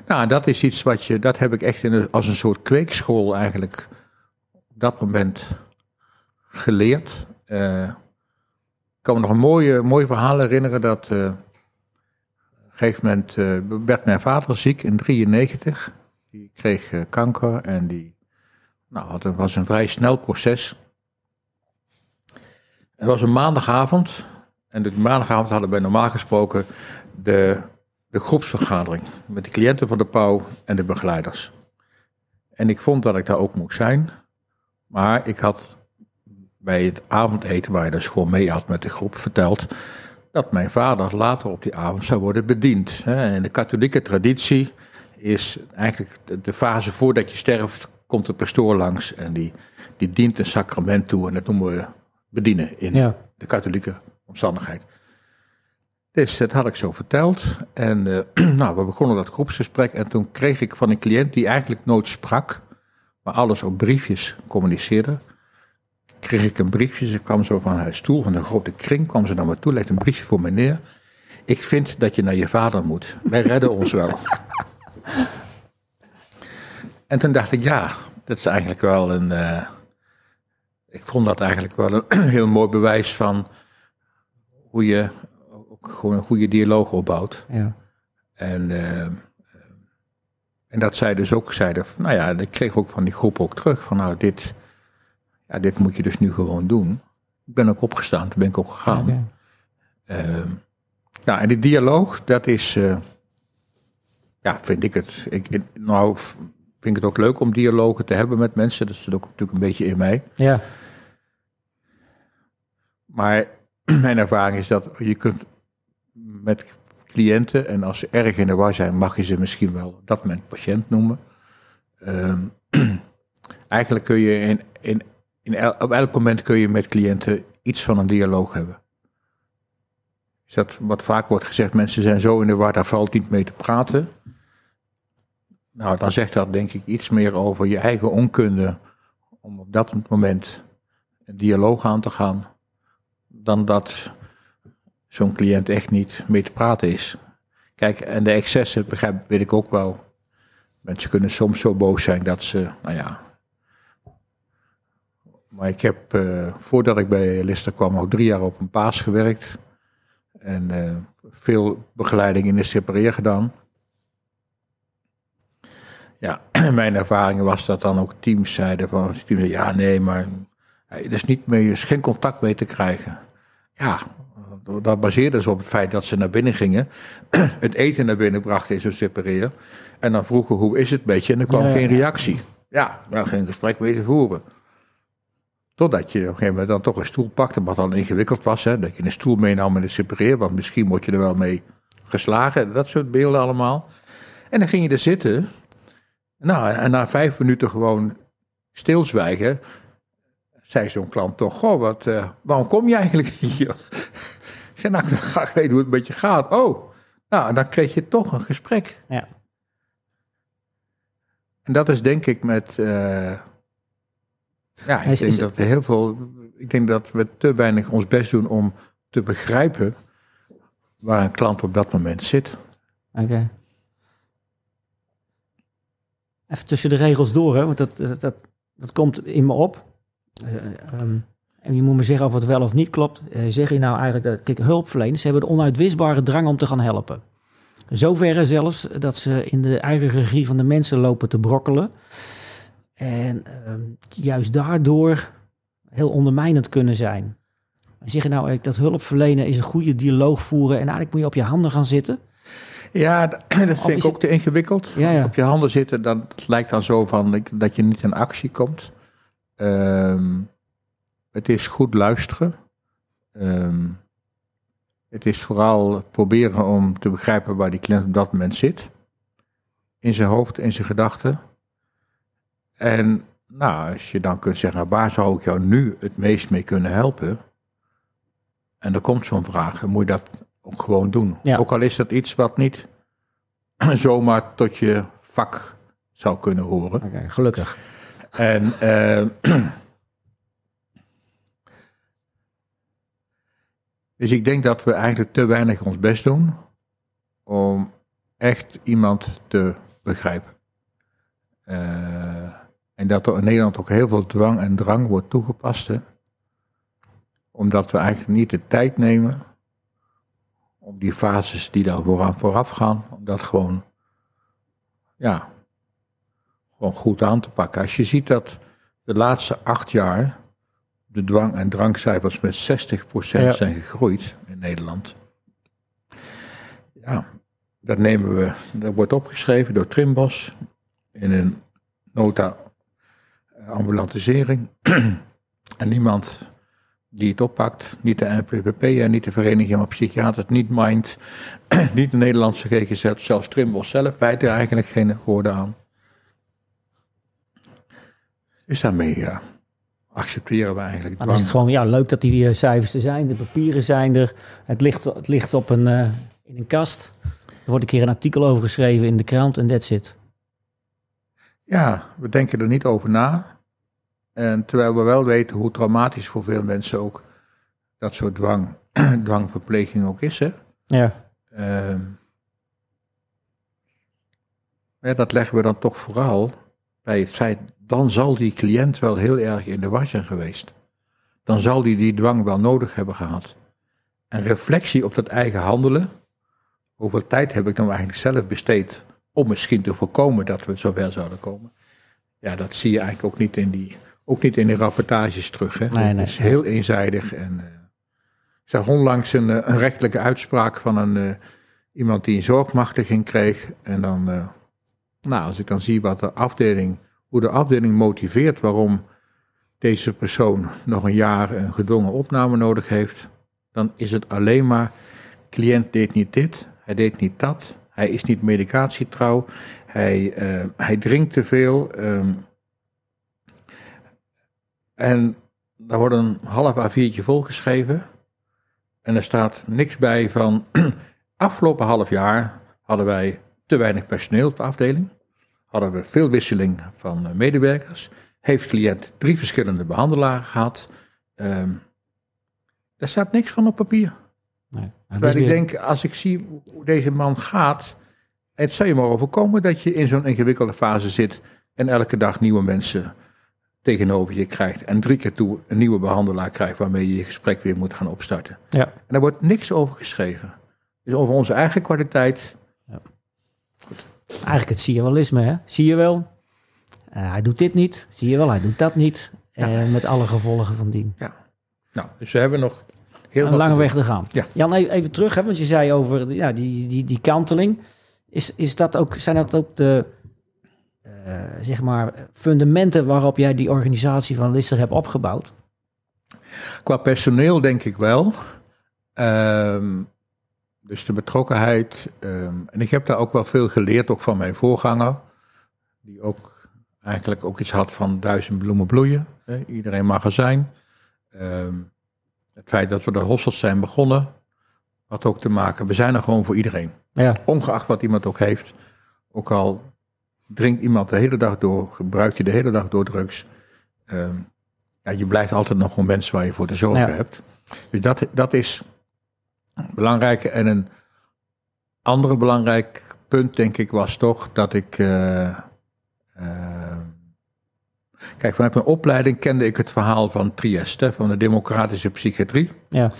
[0.08, 3.36] Nou, dat is iets wat je, dat heb ik echt in als een soort kweekschool
[3.36, 3.88] eigenlijk
[4.54, 5.52] op dat moment
[6.50, 7.26] geleerd.
[7.46, 7.96] Eh, ik
[9.02, 11.38] kan me nog een mooie, mooi verhaal herinneren dat eh, op
[12.66, 15.92] een gegeven moment eh, werd mijn vader ziek in 93.
[16.32, 18.16] Die kreeg kanker en die
[18.88, 20.76] nou, had, het was een vrij snel proces.
[23.00, 24.26] Het was een maandagavond
[24.68, 26.66] en de maandagavond hadden wij normaal gesproken
[27.24, 27.62] de,
[28.10, 31.52] de groepsvergadering met de cliënten van de pauw en de begeleiders.
[32.54, 34.10] En ik vond dat ik daar ook moest zijn,
[34.88, 35.78] maar ik had
[36.58, 39.68] bij het avondeten, waar je dus gewoon mee had met de groep, verteld
[40.32, 43.04] dat mijn vader later op die avond zou worden bediend.
[43.06, 44.74] In de katholieke traditie
[45.16, 49.54] is eigenlijk de, de fase voordat je sterft, komt de pastoor langs en die,
[49.98, 51.86] die dient een sacrament toe en dat noemen we
[52.30, 53.16] bedienen in Ja.
[53.38, 53.94] de katholieke
[54.26, 54.86] omstandigheid.
[56.12, 57.44] Dus dat had ik zo verteld.
[57.74, 59.94] En eh, nou, we begonnen dat groepsgesprek.
[59.94, 62.62] En toen kreeg ik van een cliënt die eigenlijk nooit sprak,
[63.24, 65.18] maar alles op briefjes communiceerde.
[66.20, 67.08] Kreeg ik een briefje.
[67.08, 69.74] Ze kwam zo van haar stoel, van een grote kring, kwam ze naar me toe,
[69.74, 70.80] legde een briefje voor me neer.
[71.46, 73.18] Ik vind dat je naar je vader moet.
[73.24, 74.20] Wij redden ons wel.
[77.08, 77.92] En toen dacht ik, ja,
[78.26, 79.32] dat is eigenlijk wel een.
[79.32, 79.66] eh,
[80.90, 83.48] ik vond dat eigenlijk wel een heel mooi bewijs van
[84.70, 85.10] hoe je
[85.70, 87.46] ook gewoon een goede dialoog opbouwt.
[87.50, 87.76] Ja.
[88.34, 89.08] En, eh,
[90.68, 93.40] en dat zij dus ook zeiden, van, nou ja, ik kreeg ook van die groep
[93.40, 94.54] ook terug van nou, dit,
[95.48, 97.02] ja, dit moet je dus nu gewoon doen.
[97.46, 99.02] Ik ben ook opgestaan, toen ben ik ook gegaan.
[99.02, 99.24] Oké.
[100.06, 100.48] Ehm,
[101.24, 102.98] ja, en die dialoog, dat is, eh,
[104.42, 105.26] ja, vind ik het.
[105.30, 106.18] Ik, nou,
[106.80, 108.88] vind ik het ook leuk om dialogen te hebben met mensen.
[108.88, 110.24] Dat zit ook natuurlijk een beetje in mij.
[110.36, 110.62] Ja.
[113.14, 113.48] Maar
[114.02, 115.46] mijn ervaring is dat je kunt
[116.44, 119.88] met cliënten, en als ze erg in de war zijn, mag je ze misschien wel
[119.88, 121.20] op dat moment patiënt noemen.
[122.00, 122.40] Ehm,
[123.68, 125.02] eigenlijk kun je in, in,
[125.42, 128.82] in op elk moment kun je met cliënten iets van een dialoog hebben.
[130.46, 133.44] Dat wat vaak wordt gezegd, mensen zijn zo in de war, daar valt niet mee
[133.44, 134.10] te praten.
[135.72, 138.78] Nou, dan zegt dat denk ik iets meer over je eigen onkunde
[139.42, 140.64] om op dat moment
[141.26, 142.48] een dialoog aan te gaan,
[143.44, 144.12] dan dat
[145.08, 147.18] zo'n cliënt echt niet mee te praten is.
[147.76, 150.08] Kijk, en de excessen, begrijp, weet ik ook wel.
[150.82, 153.22] Mensen kunnen soms zo boos zijn dat ze, nou ja.
[155.48, 159.02] Maar ik heb, eh, voordat ik bij Lister kwam, nog drie jaar op een paas
[159.02, 159.58] gewerkt.
[160.40, 160.96] En eh,
[161.30, 163.54] veel begeleiding in de separeer gedaan.
[166.18, 170.28] Ja, mijn ervaring was dat dan ook teams zeiden van, ja nee, maar
[170.88, 173.20] er is, niet mee, er is geen contact mee te krijgen.
[173.80, 174.00] Ja,
[174.82, 176.88] dat baseerde ze op het feit dat ze naar binnen gingen,
[177.66, 179.52] het eten naar binnen brachten in zo'n separeer.
[180.00, 182.40] En dan vroegen hoe is het met je en er kwam Ja, geen reactie.
[182.70, 184.42] Ja, wel geen gesprek mee te voeren.
[185.76, 188.64] Totdat je op een gegeven moment dan toch een stoel pakte, wat dan ingewikkeld was.
[188.64, 191.36] Hè, dat je een stoel meenam in de separeer, want misschien word je er wel
[191.36, 191.64] mee
[192.04, 192.74] geslagen.
[192.74, 193.88] Dat soort beelden allemaal.
[194.50, 195.50] En dan ging je er zitten.
[196.38, 198.18] Nou, en na vijf minuten gewoon
[198.72, 199.60] stilzwijgen,
[200.70, 203.76] zei zo'n klant toch, goh, wat, eh, waarom kom je eigenlijk hier?
[204.74, 206.52] Ik zei, nou, ik wil graag weten hoe het met je gaat.
[206.54, 206.92] Oh,
[207.30, 209.02] nou, dan kreeg je toch een gesprek.
[209.08, 209.28] Ja.
[211.64, 213.40] En dat is denk ik met, eh,
[214.86, 216.18] ja, ik Is- denk is- dat er heel veel,
[216.58, 218.74] ik denk dat we te weinig ons best doen om
[219.10, 219.96] te begrijpen
[220.98, 222.58] waar een klant op dat moment zit.
[223.14, 223.50] Oké.
[226.48, 228.36] Even tussen de regels door, hè, want dat, dat, dat,
[228.76, 229.88] dat komt in me op.
[230.44, 231.16] Eh, ehm,
[231.62, 233.22] en je moet me zeggen of het wel of niet klopt.
[233.32, 236.80] Eh, zeg je nou eigenlijk dat kijk, hulpverleners hebben de onuitwisbare drang om te gaan
[236.80, 237.22] helpen.
[237.90, 241.92] Zoverre zelfs dat ze in de eigen regie van de mensen lopen te brokkelen.
[242.94, 245.32] En ehm, juist daardoor
[245.90, 247.38] heel ondermijnend kunnen zijn.
[248.06, 251.28] Zeg je nou eigenlijk dat hulpverlenen is een goede dialoog voeren en eigenlijk moet je
[251.28, 252.20] op je handen gaan zitten?
[252.92, 253.28] Ja,
[253.68, 254.94] dat vind ik ook te ingewikkeld.
[254.98, 255.24] Ja, ja.
[255.24, 258.50] Op je handen zitten, dan, het lijkt dan zo van dat je niet in actie
[258.50, 258.92] komt.
[259.60, 260.40] Ehm,
[261.32, 262.56] het is goed luisteren.
[263.32, 263.88] Ehm,
[265.10, 268.90] het is vooral proberen om te begrijpen waar die cliënt op dat moment zit.
[270.00, 271.40] In zijn hoofd, in zijn gedachten.
[272.74, 276.50] En nou, als je dan kunt zeggen, nou, waar zou ik jou nu het meest
[276.50, 277.40] mee kunnen helpen?
[278.78, 280.30] En er komt zo'n vraag, dan moet je dat
[280.62, 281.38] ook gewoon doen.
[281.44, 281.58] Ja.
[281.58, 282.88] Ook al is dat iets wat niet
[283.94, 285.76] zomaar tot je vak
[286.12, 287.04] zou kunnen horen.
[287.04, 287.89] Oké, gelukkig.
[288.30, 289.26] En eh,
[294.18, 296.54] dus ik denk dat we eigenlijk te weinig ons best doen
[297.44, 297.92] om
[298.38, 300.54] echt iemand te begrijpen.
[301.62, 302.54] Eh,
[302.96, 305.88] en dat er in Nederland ook heel veel dwang en drang wordt toegepast.
[305.88, 306.00] Hè?
[307.52, 309.44] Omdat we eigenlijk niet de tijd nemen
[310.90, 312.04] om die fases die daar
[312.38, 313.84] vooraf, gaan, om dat gewoon,
[315.16, 315.50] ja,
[316.80, 317.82] gewoon goed aan te pakken.
[317.82, 318.58] Als je ziet dat
[319.04, 320.38] de laatste acht jaar
[321.08, 323.52] de dwang- en drankcijfers met 60% Ja.
[323.54, 325.16] zijn gegroeid in Nederland.
[326.94, 327.26] Ja,
[327.80, 330.52] dat nemen we, dat wordt opgeschreven door Trimbos
[331.12, 331.62] in een
[332.14, 332.58] nota
[333.56, 334.68] eh, ambulantisering.
[335.78, 336.52] en niemand
[337.10, 341.18] die het oppakt, niet de NPPP en niet de Vereniging van Psychiaters, niet Mind,
[341.94, 345.76] niet de Nederlandse GGZ, zelfs Trimbos zelf wijt er eigenlijk geen woorden aan.
[348.70, 349.42] Dus daarmee ja,
[350.14, 353.28] accepteren we eigenlijk Dan is het gewoon ja, leuk dat die eh, cijfers er zijn,
[353.28, 354.34] de papieren zijn er.
[354.66, 356.10] Het ligt, het ligt op een, eh,
[356.44, 357.12] in een kast.
[357.48, 360.16] Er wordt een keer een artikel over geschreven in de krant en that's it.
[361.64, 363.58] Ja, we denken er niet over na.
[364.34, 367.24] En terwijl we wel weten hoe traumatisch voor veel mensen ook
[367.98, 368.68] dat soort dwang,
[369.24, 370.40] dwangverpleging ook is.
[370.40, 370.52] Hè?
[370.86, 372.02] Ja, Ehm,
[375.02, 376.52] ja, dat leggen we dan toch vooral
[377.04, 380.74] bij het feit, dan zal die cliënt wel heel erg in de war zijn geweest.
[381.44, 383.56] Dan zal die die dwang wel nodig hebben gehad.
[384.28, 386.10] En reflectie op dat eigen handelen,
[386.96, 389.02] hoeveel tijd heb ik dan eigenlijk zelf besteed
[389.34, 391.72] om misschien te voorkomen dat we zover zouden komen.
[392.40, 395.80] Ja, dat zie je eigenlijk ook niet in die, ook niet in de rapportages terug.
[395.80, 395.88] Hè.
[395.90, 396.16] Nee, nee.
[396.16, 397.34] Het is heel eenzijdig.
[397.34, 397.66] En, eh,
[398.64, 401.36] ik zag onlangs een, eh, een rechtelijke uitspraak van een, eh,
[401.94, 403.72] iemand die een zorgmachtiging kreeg.
[403.82, 404.24] En dan,
[405.22, 406.98] nou, als ik dan zie wat de afdeling,
[407.30, 409.06] hoe de afdeling motiveert waarom
[409.78, 413.30] deze persoon nog een jaar een gedwongen opname nodig heeft,
[413.72, 414.92] dan is het alleen maar,
[415.50, 419.46] cliënt deed niet dit, hij deed niet dat, hij is niet medicatietrouw,
[419.86, 421.92] hij, eh, hij drinkt te veel.
[421.92, 422.34] ehm,
[424.96, 425.36] en
[425.78, 428.06] daar wordt een half A4'tje volgeschreven.
[429.02, 430.66] En er staat niks bij van,
[431.38, 435.10] afgelopen half jaar hadden wij te weinig personeel op de afdeling.
[435.70, 438.10] Hadden we veel wisseling van eh, medewerkers.
[438.40, 440.90] Heeft cliënt drie verschillende behandelaren gehad.
[441.36, 441.70] Ehm
[443.00, 444.14] daar staat niks van op papier.
[444.70, 444.92] nee.
[445.36, 447.96] Ik denk, als ik zie hoe deze man gaat,
[448.56, 451.42] het zou je maar overkomen dat je in zo'n ingewikkelde fase zit
[451.74, 453.14] en elke dag nieuwe mensen
[453.82, 457.64] tegenover je krijgt en drie keer toe een nieuwe behandelaar krijgt waarmee je je gesprek
[457.64, 458.58] weer moet gaan opstarten.
[458.70, 458.86] Ja.
[458.86, 460.54] En daar wordt niks over geschreven.
[461.04, 462.56] Dus over onze eigen kwaliteit,
[464.30, 465.56] Eigenlijk het signalisme, hè?
[465.66, 466.28] Zie je wel?
[467.10, 468.06] Eh, hij doet dit niet.
[468.12, 469.32] Zie je wel, hij doet dat niet.
[469.52, 471.16] Eh, met alle gevolgen van dien.
[471.92, 472.84] nou, dus we hebben nog
[473.30, 474.28] heel Een lange te weg te gaan.
[474.32, 474.46] Ja.
[474.54, 477.80] Jan, even, even terug, hè, want je zei over ja, die, die, die kanteling.
[478.30, 480.06] Is, is dat ook, zijn dat ook de
[481.30, 485.52] eh, zeg maar, fundamenten waarop jij die organisatie van Lister hebt opgebouwd?
[486.84, 488.34] Qua personeel denk ik wel.
[489.14, 490.02] Ehm,
[490.90, 492.10] dus de betrokkenheid.
[492.20, 495.16] ehm, en ik heb daar ook wel veel geleerd, ook van mijn voorganger.
[496.02, 496.68] Die ook
[497.04, 499.28] eigenlijk ook iets had van duizend bloemen bloeien.
[499.46, 500.72] Hè, iedereen mag er zijn.
[501.30, 501.74] Ehm,
[502.54, 504.28] het feit dat we de hostels zijn begonnen,
[505.08, 505.86] had ook te maken.
[505.88, 506.92] We zijn er gewoon voor iedereen.
[507.14, 508.74] Ja, Ongeacht wat iemand ook heeft.
[509.32, 509.84] Ook al
[510.48, 513.46] drinkt iemand de hele dag door, gebruikt je de hele dag door drugs.
[514.06, 514.36] ehm,
[515.04, 517.14] ja, je blijft altijd nog een mens waar je voor te zorgen Ja.
[517.16, 517.42] hebt.
[517.90, 518.82] Dus dat, dat is
[519.94, 520.44] belangrijk.
[520.44, 520.88] En een
[522.02, 524.98] andere belangrijk punt, denk ik, was toch dat ik.
[525.00, 526.98] eh, eh,
[528.38, 532.72] kijk, vanuit mijn opleiding kende ik het verhaal van Trieste, van de democratische psychiatrie.
[532.90, 533.12] ja,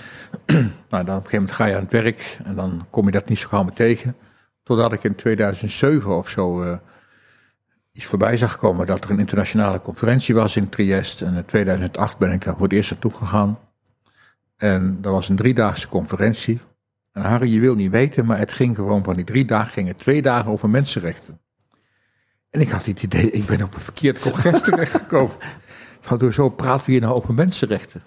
[0.90, 3.12] Nou, dan op een gegeven moment ga je aan het werk en dan kom je
[3.12, 4.16] dat niet zo gauw meer tegen.
[4.64, 6.74] Totdat ik in 2007 of zo eh,
[7.92, 11.26] iets voorbij zag komen dat er een internationale conferentie was in Trieste.
[11.26, 13.60] En in 2008 ben ik daar voor het eerst naartoe gegaan.
[14.60, 16.60] En dat was een driedaagse conferentie.
[17.12, 19.96] En Harry, je wil niet weten, maar het ging gewoon van die drie dagen, gingen
[19.96, 21.40] twee dagen over mensenrechten.
[22.50, 25.36] En ik had het idee, ik ben op een verkeerd congres terechtgekomen.
[26.00, 28.04] Van, zo praten we hier nou over mensenrechten.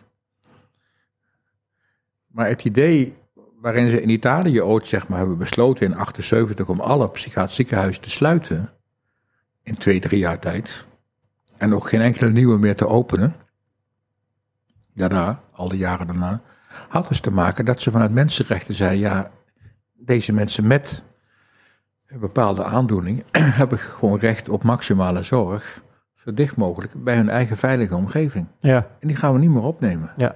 [2.27, 3.17] Maar het idee
[3.61, 8.03] waarin ze in Italië ooit zeg maar, hebben besloten in 78 om alle psychiatrische ziekenhuizen
[8.03, 8.71] te sluiten.
[9.63, 10.87] In twee, drie jaar tijd.
[11.57, 13.35] En ook geen enkele nieuwe meer te openen.
[14.95, 16.41] Daarna, al die jaren daarna.
[16.89, 19.31] Had dus te maken dat ze vanuit mensenrechten zeiden: ja,
[19.93, 21.03] deze mensen met
[22.07, 23.25] een bepaalde aandoening
[23.61, 25.83] hebben gewoon recht op maximale zorg.
[26.15, 28.47] Zo dicht mogelijk bij hun eigen veilige omgeving.
[28.61, 30.13] ja, En die gaan we niet meer opnemen.
[30.17, 30.35] ja.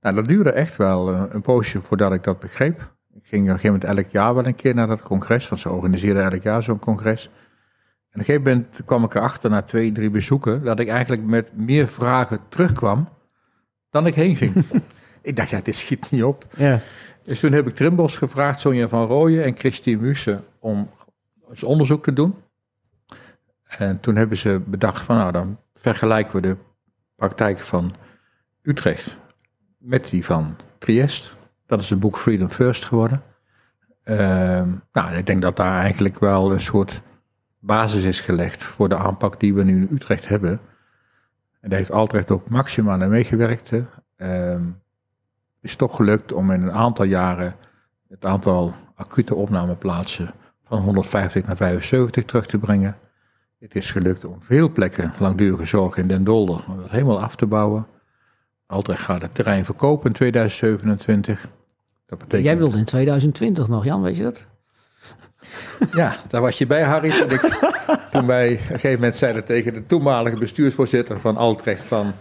[0.00, 2.78] Nou, dat duurde echt wel eh, een poosje voordat ik dat begreep.
[3.14, 5.60] Ik ging op een gegeven moment elk jaar wel een keer naar dat congres, want
[5.60, 7.30] ze organiseerden elk jaar zo'n congres.
[8.10, 11.22] En op een gegeven moment kwam ik erachter na twee, drie bezoeken, dat ik eigenlijk
[11.22, 13.08] met meer vragen terugkwam
[13.90, 14.54] dan ik heen ging.
[15.22, 16.46] ik dacht, ja, dit schiet niet op.
[16.56, 16.80] Ja.
[17.22, 20.90] Dus toen heb ik Trimbos gevraagd, Sonja van Rooyen en Christine Mussen, om
[21.50, 22.34] eens onderzoek te doen.
[23.64, 26.56] En toen hebben ze bedacht van, nou dan vergelijken we de
[27.16, 27.94] praktijk van
[28.62, 29.16] Utrecht
[29.78, 31.36] met die van Triest.
[31.66, 33.22] Dat is het boek Freedom First geworden.
[34.02, 37.02] Ehm, nou, ik denk dat daar eigenlijk wel een soort
[37.60, 40.60] basis is gelegd voor de aanpak die we nu in Utrecht hebben.
[41.60, 43.70] En daar heeft Altrecht ook maximaal aan meegewerkt.
[43.70, 43.82] hè.
[44.16, 44.62] Ehm,
[45.60, 47.54] is toch gelukt om in een aantal jaren
[48.08, 52.96] het aantal acute opnameplaatsen van 150 naar 75 terug te brengen.
[53.58, 57.86] Het is gelukt om veel plekken langdurige zorg in Den Dolder helemaal af te bouwen.
[58.66, 61.48] Altrecht gaat het terrein verkopen in 2027.
[62.06, 64.46] Dat betekent, Jij wilde in 2020 nog, Jan, weet je dat?
[65.92, 67.10] Ja, daar was je bij, Harry.
[67.10, 67.40] Toen, ik,
[68.10, 72.12] toen wij op een gegeven moment zeiden tegen de toenmalige bestuursvoorzitter van Altrecht van...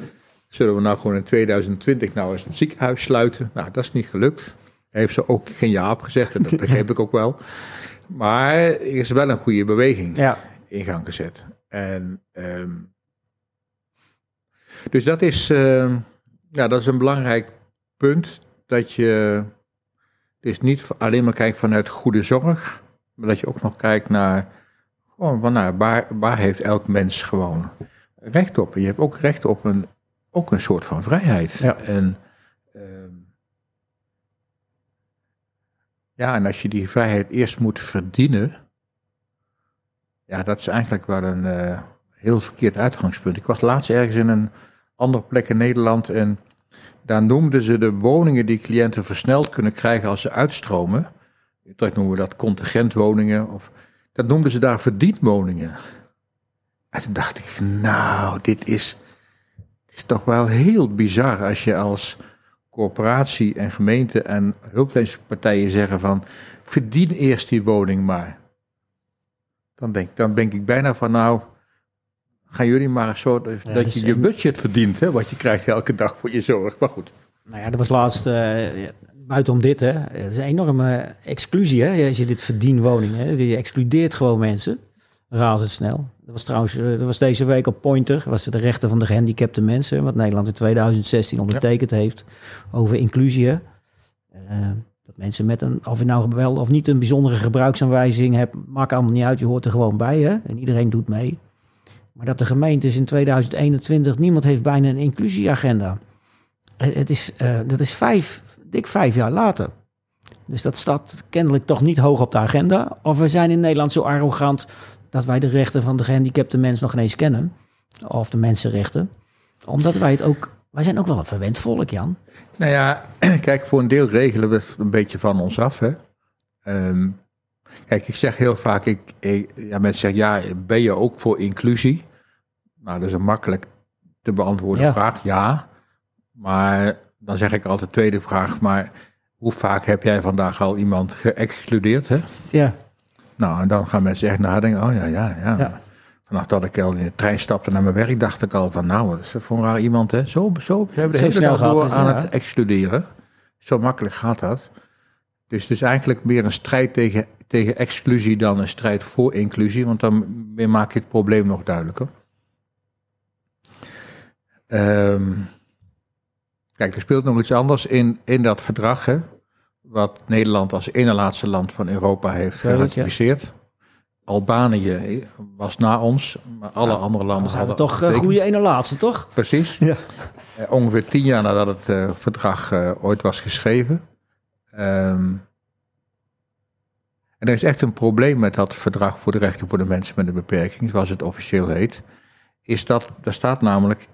[0.47, 3.51] Zullen we nou gewoon in 2020 nou eens het ziekenhuis sluiten?
[3.53, 4.55] Nou, dat is niet gelukt.
[4.89, 7.39] Hij heeft ze ook geen ja op gezegd en dat begreep ik ook wel.
[8.07, 10.37] Maar er is wel een goede beweging Ja.
[10.67, 11.45] in gang gezet.
[11.67, 12.69] En, ehm,
[14.89, 15.95] dus dat is, ehm,
[16.51, 17.49] ja, dat is een belangrijk
[17.97, 18.39] punt.
[18.67, 19.43] Dat je
[20.39, 22.81] dus niet alleen maar kijkt vanuit goede zorg,
[23.19, 24.47] maar dat je ook nog kijkt naar
[25.15, 27.69] gewoon, van, nou, waar, waar heeft elk mens gewoon
[28.15, 28.75] recht op.
[28.75, 29.85] Je hebt ook recht op een,
[30.31, 31.51] ook een soort van vrijheid.
[31.51, 31.75] Ja.
[31.75, 32.17] En,
[32.73, 33.11] ehm,
[36.13, 38.57] ja, en als je die vrijheid eerst moet verdienen,
[40.25, 43.37] ja, dat is eigenlijk wel een eh, heel verkeerd uitgangspunt.
[43.37, 44.49] Ik was laatst ergens in een
[44.95, 46.39] andere plek in Nederland en
[47.01, 51.11] daar noemden ze de woningen die cliënten versneld kunnen krijgen als ze uitstromen.
[51.69, 53.49] Utrecht noemen we dat contingentwoningen.
[53.49, 53.71] Of,
[54.13, 55.75] dat noemden ze daar verdienwoningen.
[56.89, 58.97] En toen dacht ik, nou, dit is,
[59.85, 62.17] dit is toch wel heel bizar als je als
[62.69, 66.23] corporatie en gemeente en hulpverleningspartijen zeggen van,
[66.63, 68.37] verdien eerst die woning maar.
[69.75, 71.41] Dan denk, dan denk ik bijna van, nou,
[72.45, 75.95] gaan jullie maar soort, dat dus je je budget verdient, hè, wat je krijgt elke
[75.95, 76.79] dag voor je zorg.
[76.79, 77.11] Maar goed.
[77.43, 78.89] Nou ja, dat was laatst, eh,
[79.29, 79.91] buitenom dit, hè.
[79.91, 82.07] Het is een enorme exclusie, hè.
[82.07, 83.29] Als je dit verdienwoning, hè.
[83.29, 84.79] Je excludeert gewoon mensen.
[85.29, 86.07] Razendsnel.
[86.25, 88.23] Dat was trouwens, eh, dat was deze week op Pointer.
[88.25, 90.03] Was de rechten van de gehandicapte mensen.
[90.03, 92.25] Wat Nederland in 2016 ondertekend heeft.
[92.71, 93.49] Over inclusie.
[93.49, 93.59] Eh,
[95.05, 98.93] dat mensen met een, of je nou wel of niet een bijzondere gebruiksaanwijzing hebt, maakt
[98.93, 99.39] allemaal niet uit.
[99.39, 100.37] Je hoort er gewoon bij, hè.
[100.45, 101.37] En iedereen doet mee.
[102.13, 105.97] Maar dat de gemeentes in 2021, niemand heeft bijna een inclusieagenda.
[106.77, 109.69] Het het is, eh, dat is vijf, dik vijf jaar later.
[110.45, 112.97] Dus dat staat kennelijk toch niet hoog op de agenda.
[113.03, 114.67] Of we zijn in Nederland zo arrogant
[115.09, 117.53] dat wij de rechten van de gehandicapte mens nog ineens kennen.
[118.07, 119.09] Of de mensenrechten.
[119.65, 122.15] Omdat wij het ook, wij zijn ook wel een verwend volk, Jan.
[122.55, 123.05] Nou ja,
[123.41, 125.79] kijk, voor een deel regelen we het een beetje van ons af.
[125.79, 125.91] Hè?
[126.63, 127.09] Ehm,
[127.85, 131.39] kijk, ik zeg heel vaak, ik, ik- ja, mensen zeggen, ja, ben je ook voor
[131.39, 132.03] inclusie?
[132.83, 133.67] Nou, dat is een makkelijk
[134.21, 134.93] te beantwoorden Ja.
[134.93, 135.67] vraag, ja.
[136.31, 138.91] Maar dan zeg ik altijd tweede vraag, maar
[139.37, 142.07] hoe vaak heb jij vandaag al iemand geëxcludeerd?
[142.07, 142.17] Hè?
[142.49, 142.75] Ja.
[143.35, 145.57] Nou, en dan gaan mensen echt nadenken, oh ja, ja, ja.
[145.57, 145.81] Ja.
[146.25, 148.85] Vanaf dat ik al in de trein stapte naar mijn werk, dacht ik al van,
[148.85, 150.27] nou, wat is dat voor een raar iemand, hè?
[150.27, 152.15] Zo, zo, ze hebben de hele snel dag door aan ja.
[152.15, 153.05] het excluderen.
[153.57, 154.71] Zo makkelijk gaat dat.
[155.47, 159.85] Dus het is eigenlijk meer een strijd tegen, tegen exclusie dan een strijd voor inclusie,
[159.85, 162.07] want dan maak je het probleem nog duidelijker.
[164.67, 165.31] Ehm,
[166.79, 169.19] kijk, er speelt nog iets anders in, in dat verdrag, hè,
[169.81, 172.69] wat Nederland als ene laatste land van Europa heeft ja.
[172.69, 173.53] geratificeerd.
[174.23, 178.23] Albanië was na ons, maar alle Nou, andere landen we hadden toch een getekend.
[178.23, 179.29] goede ene laatste, toch?
[179.33, 179.77] Precies.
[179.77, 179.95] Ja.
[180.55, 184.01] Eh, ongeveer tien jaar nadat het eh, verdrag eh, ooit was geschreven.
[184.71, 185.33] Ehm,
[187.37, 190.13] en er is echt een probleem met dat verdrag voor de rechten voor de mensen
[190.17, 192.01] met een beperking, zoals het officieel heet.
[192.61, 194.07] Is dat, er staat namelijk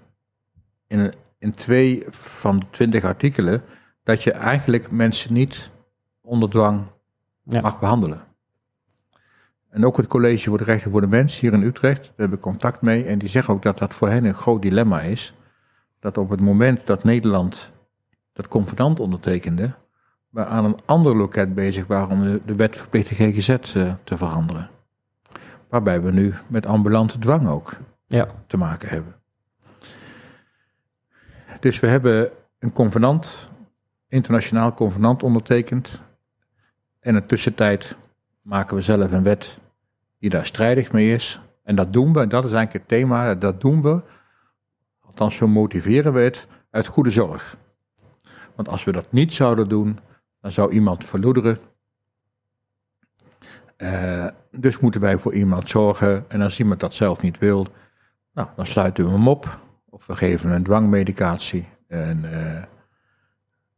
[0.86, 1.12] in,
[1.46, 3.62] in twee van de twintig artikelen
[4.02, 5.70] dat je eigenlijk mensen niet
[6.20, 6.82] onder dwang
[7.42, 7.60] Ja.
[7.60, 8.20] mag behandelen.
[9.70, 12.36] En ook het College voor de Rechten voor de Mens hier in Utrecht, daar hebben
[12.38, 13.04] we contact mee.
[13.04, 15.34] En die zeggen ook dat dat voor hen een groot dilemma is.
[16.00, 17.72] Dat op het moment dat Nederland
[18.32, 19.74] dat convenant ondertekende,
[20.28, 24.16] we aan een ander loket bezig waren om de, de wet verplichte GGZ eh, te
[24.16, 24.70] veranderen.
[25.68, 27.72] Waarbij we nu met ambulante dwang ook
[28.06, 28.28] Ja.
[28.46, 29.14] te maken hebben.
[31.66, 33.48] Dus we hebben een convenant,
[34.08, 36.00] internationaal convenant ondertekend.
[37.00, 37.96] in de tussentijd
[38.42, 39.58] maken we zelf een wet
[40.18, 41.40] die daar strijdig mee is.
[41.62, 44.00] En dat doen we, en dat is eigenlijk het thema, dat doen we,
[45.00, 47.56] althans zo motiveren we het, uit goede zorg.
[48.54, 49.98] Want als we dat niet zouden doen,
[50.40, 51.58] dan zou iemand verloederen.
[53.76, 56.24] Uh, dus moeten wij voor iemand zorgen.
[56.28, 57.66] En als iemand dat zelf niet wil,
[58.32, 59.64] nou, dan sluiten we hem op.
[59.90, 61.68] Of we geven een dwangmedicatie.
[61.88, 62.30] En, uh,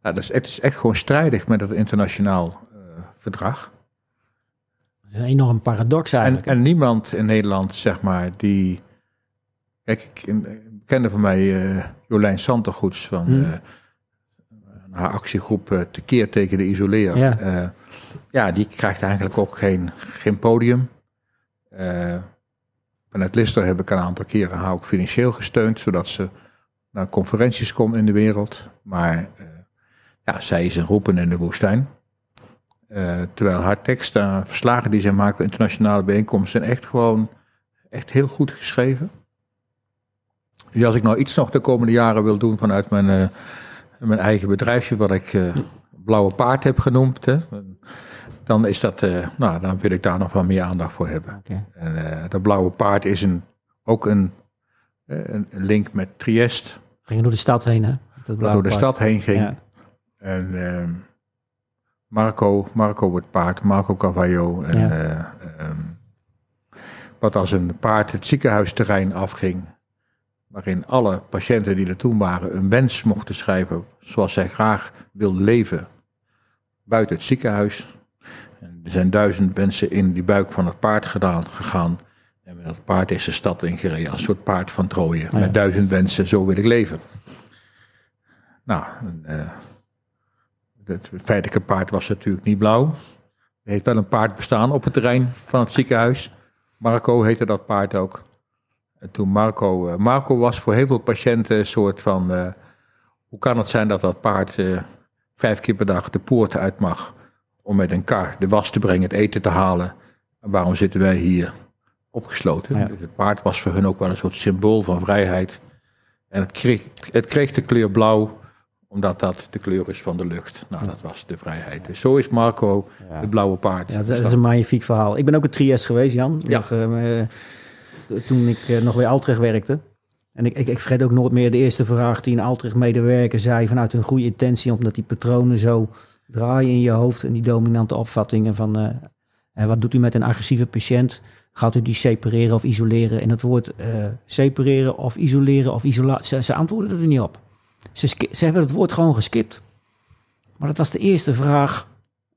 [0.02, 2.78] nou, dat is, het is echt gewoon strijdig met het internationaal uh,
[3.18, 3.72] verdrag.
[5.02, 6.46] Dat is een enorm paradox eigenlijk.
[6.46, 8.80] En, en, niemand in Nederland, zeg maar, die...
[9.84, 10.42] Kijk, ik, een
[10.78, 13.26] bekende van mij, Jolijn Santergoeds, van...
[13.26, 13.60] Hmm
[14.98, 17.16] haar actiegroep uh, Tekeer tegen de isoleer.
[17.16, 17.40] Ja.
[17.40, 17.68] Uh,
[18.30, 20.88] ja, die krijgt eigenlijk ook geen, geen podium.
[23.10, 26.28] Vanuit Lister heb ik een aantal keren haar ook financieel gesteund, zodat ze
[26.90, 28.68] naar conferenties komt in de wereld.
[28.82, 29.28] Maar
[30.24, 31.88] ja, zij is een roepen in de woestijn.
[33.34, 37.28] terwijl haar teksten, verslagen die zij maakt internationale bijeenkomsten, zijn echt gewoon
[37.90, 39.10] echt heel goed geschreven.
[40.70, 43.30] Dus als ik nou iets nog de komende jaren wil doen vanuit mijn
[43.98, 45.36] mijn eigen bedrijfje, wat ik
[45.90, 47.24] Blauwe Paard heb genoemd.
[47.24, 47.38] Hè,
[48.48, 51.36] dan, is dat, uh, nou, dan wil ik daar nog wel meer aandacht voor hebben.
[51.36, 51.64] Okay.
[51.74, 53.42] En uh, dat Blauwe Paard is een,
[53.84, 54.32] ook een,
[55.06, 56.78] een link met Triest.
[57.02, 57.94] Ging door de stad heen, hè?
[58.24, 59.38] Dat door de stad heen ging.
[59.38, 59.54] Ja.
[60.18, 60.90] En ehm,
[62.06, 64.62] Marco, Marco het paard, Marco Cavallo.
[64.62, 65.34] En, ja.
[65.60, 65.98] um,
[67.18, 69.64] wat als een paard het ziekenhuisterrein afging
[70.46, 75.42] waarin alle patiënten die er toen waren een wens mochten schrijven zoals zij graag wilden
[75.42, 75.86] leven
[76.82, 77.97] buiten het ziekenhuis.
[78.88, 81.98] Er zijn duizend wensen in die buik van het paard gedaan, gegaan.
[82.44, 85.28] En met dat paard is de stad ingereden als een soort paard van Troje.
[85.32, 87.00] Met duizend wensen, zo wil ik leven.
[88.64, 88.84] Nou,
[89.26, 89.50] uh,
[90.84, 92.94] het feitelijke paard was natuurlijk niet blauw.
[93.62, 96.32] Er heeft wel een paard bestaan op het terrein van het ziekenhuis.
[96.78, 98.22] Marco heette dat paard ook.
[98.98, 102.46] En toen Marco, uh, Marco was voor heel veel patiënten een soort van, uh,
[103.28, 104.56] hoe kan het zijn dat dat paard
[105.36, 107.16] vijf keer per dag de poort uit mag
[107.68, 109.94] om met een kar de was te brengen, het eten te halen.
[110.40, 111.52] En waarom zitten wij hier
[112.10, 112.88] opgesloten?
[112.88, 115.60] Dus het paard was voor hun ook wel een soort symbool van vrijheid.
[116.28, 118.38] En het kreeg, het kreeg de kleur blauw,
[118.86, 120.64] omdat dat de kleur is van de lucht.
[120.68, 121.86] Nou, dat was de vrijheid.
[121.86, 123.20] Dus zo is Marco ja.
[123.20, 123.92] het blauwe paard.
[123.92, 125.18] Ja, dat is een magnifiek verhaal.
[125.18, 126.40] Ik ben ook een Triest geweest, Jan.
[126.44, 126.58] Ja.
[126.58, 126.72] Nog,
[128.26, 129.78] toen ik eh, nog bij Altrecht werkte.
[130.32, 133.68] En ik, ik, ik vergeet ook nooit meer de eerste vraag die een Altrecht-medewerker zei
[133.68, 135.88] vanuit een goede intentie, omdat die patronen zo
[136.28, 140.22] draaien in je hoofd en die dominante opvattingen van uh, wat doet u met een
[140.22, 141.20] agressieve patiënt?
[141.52, 143.20] Gaat u die separeren of isoleren?
[143.20, 147.38] En het woord uh, separeren of isoleren of isolatie, ze, ze antwoorden er niet op.
[147.92, 149.60] Ze, ze hebben het woord gewoon geskipt.
[150.56, 151.86] Maar dat was de eerste vraag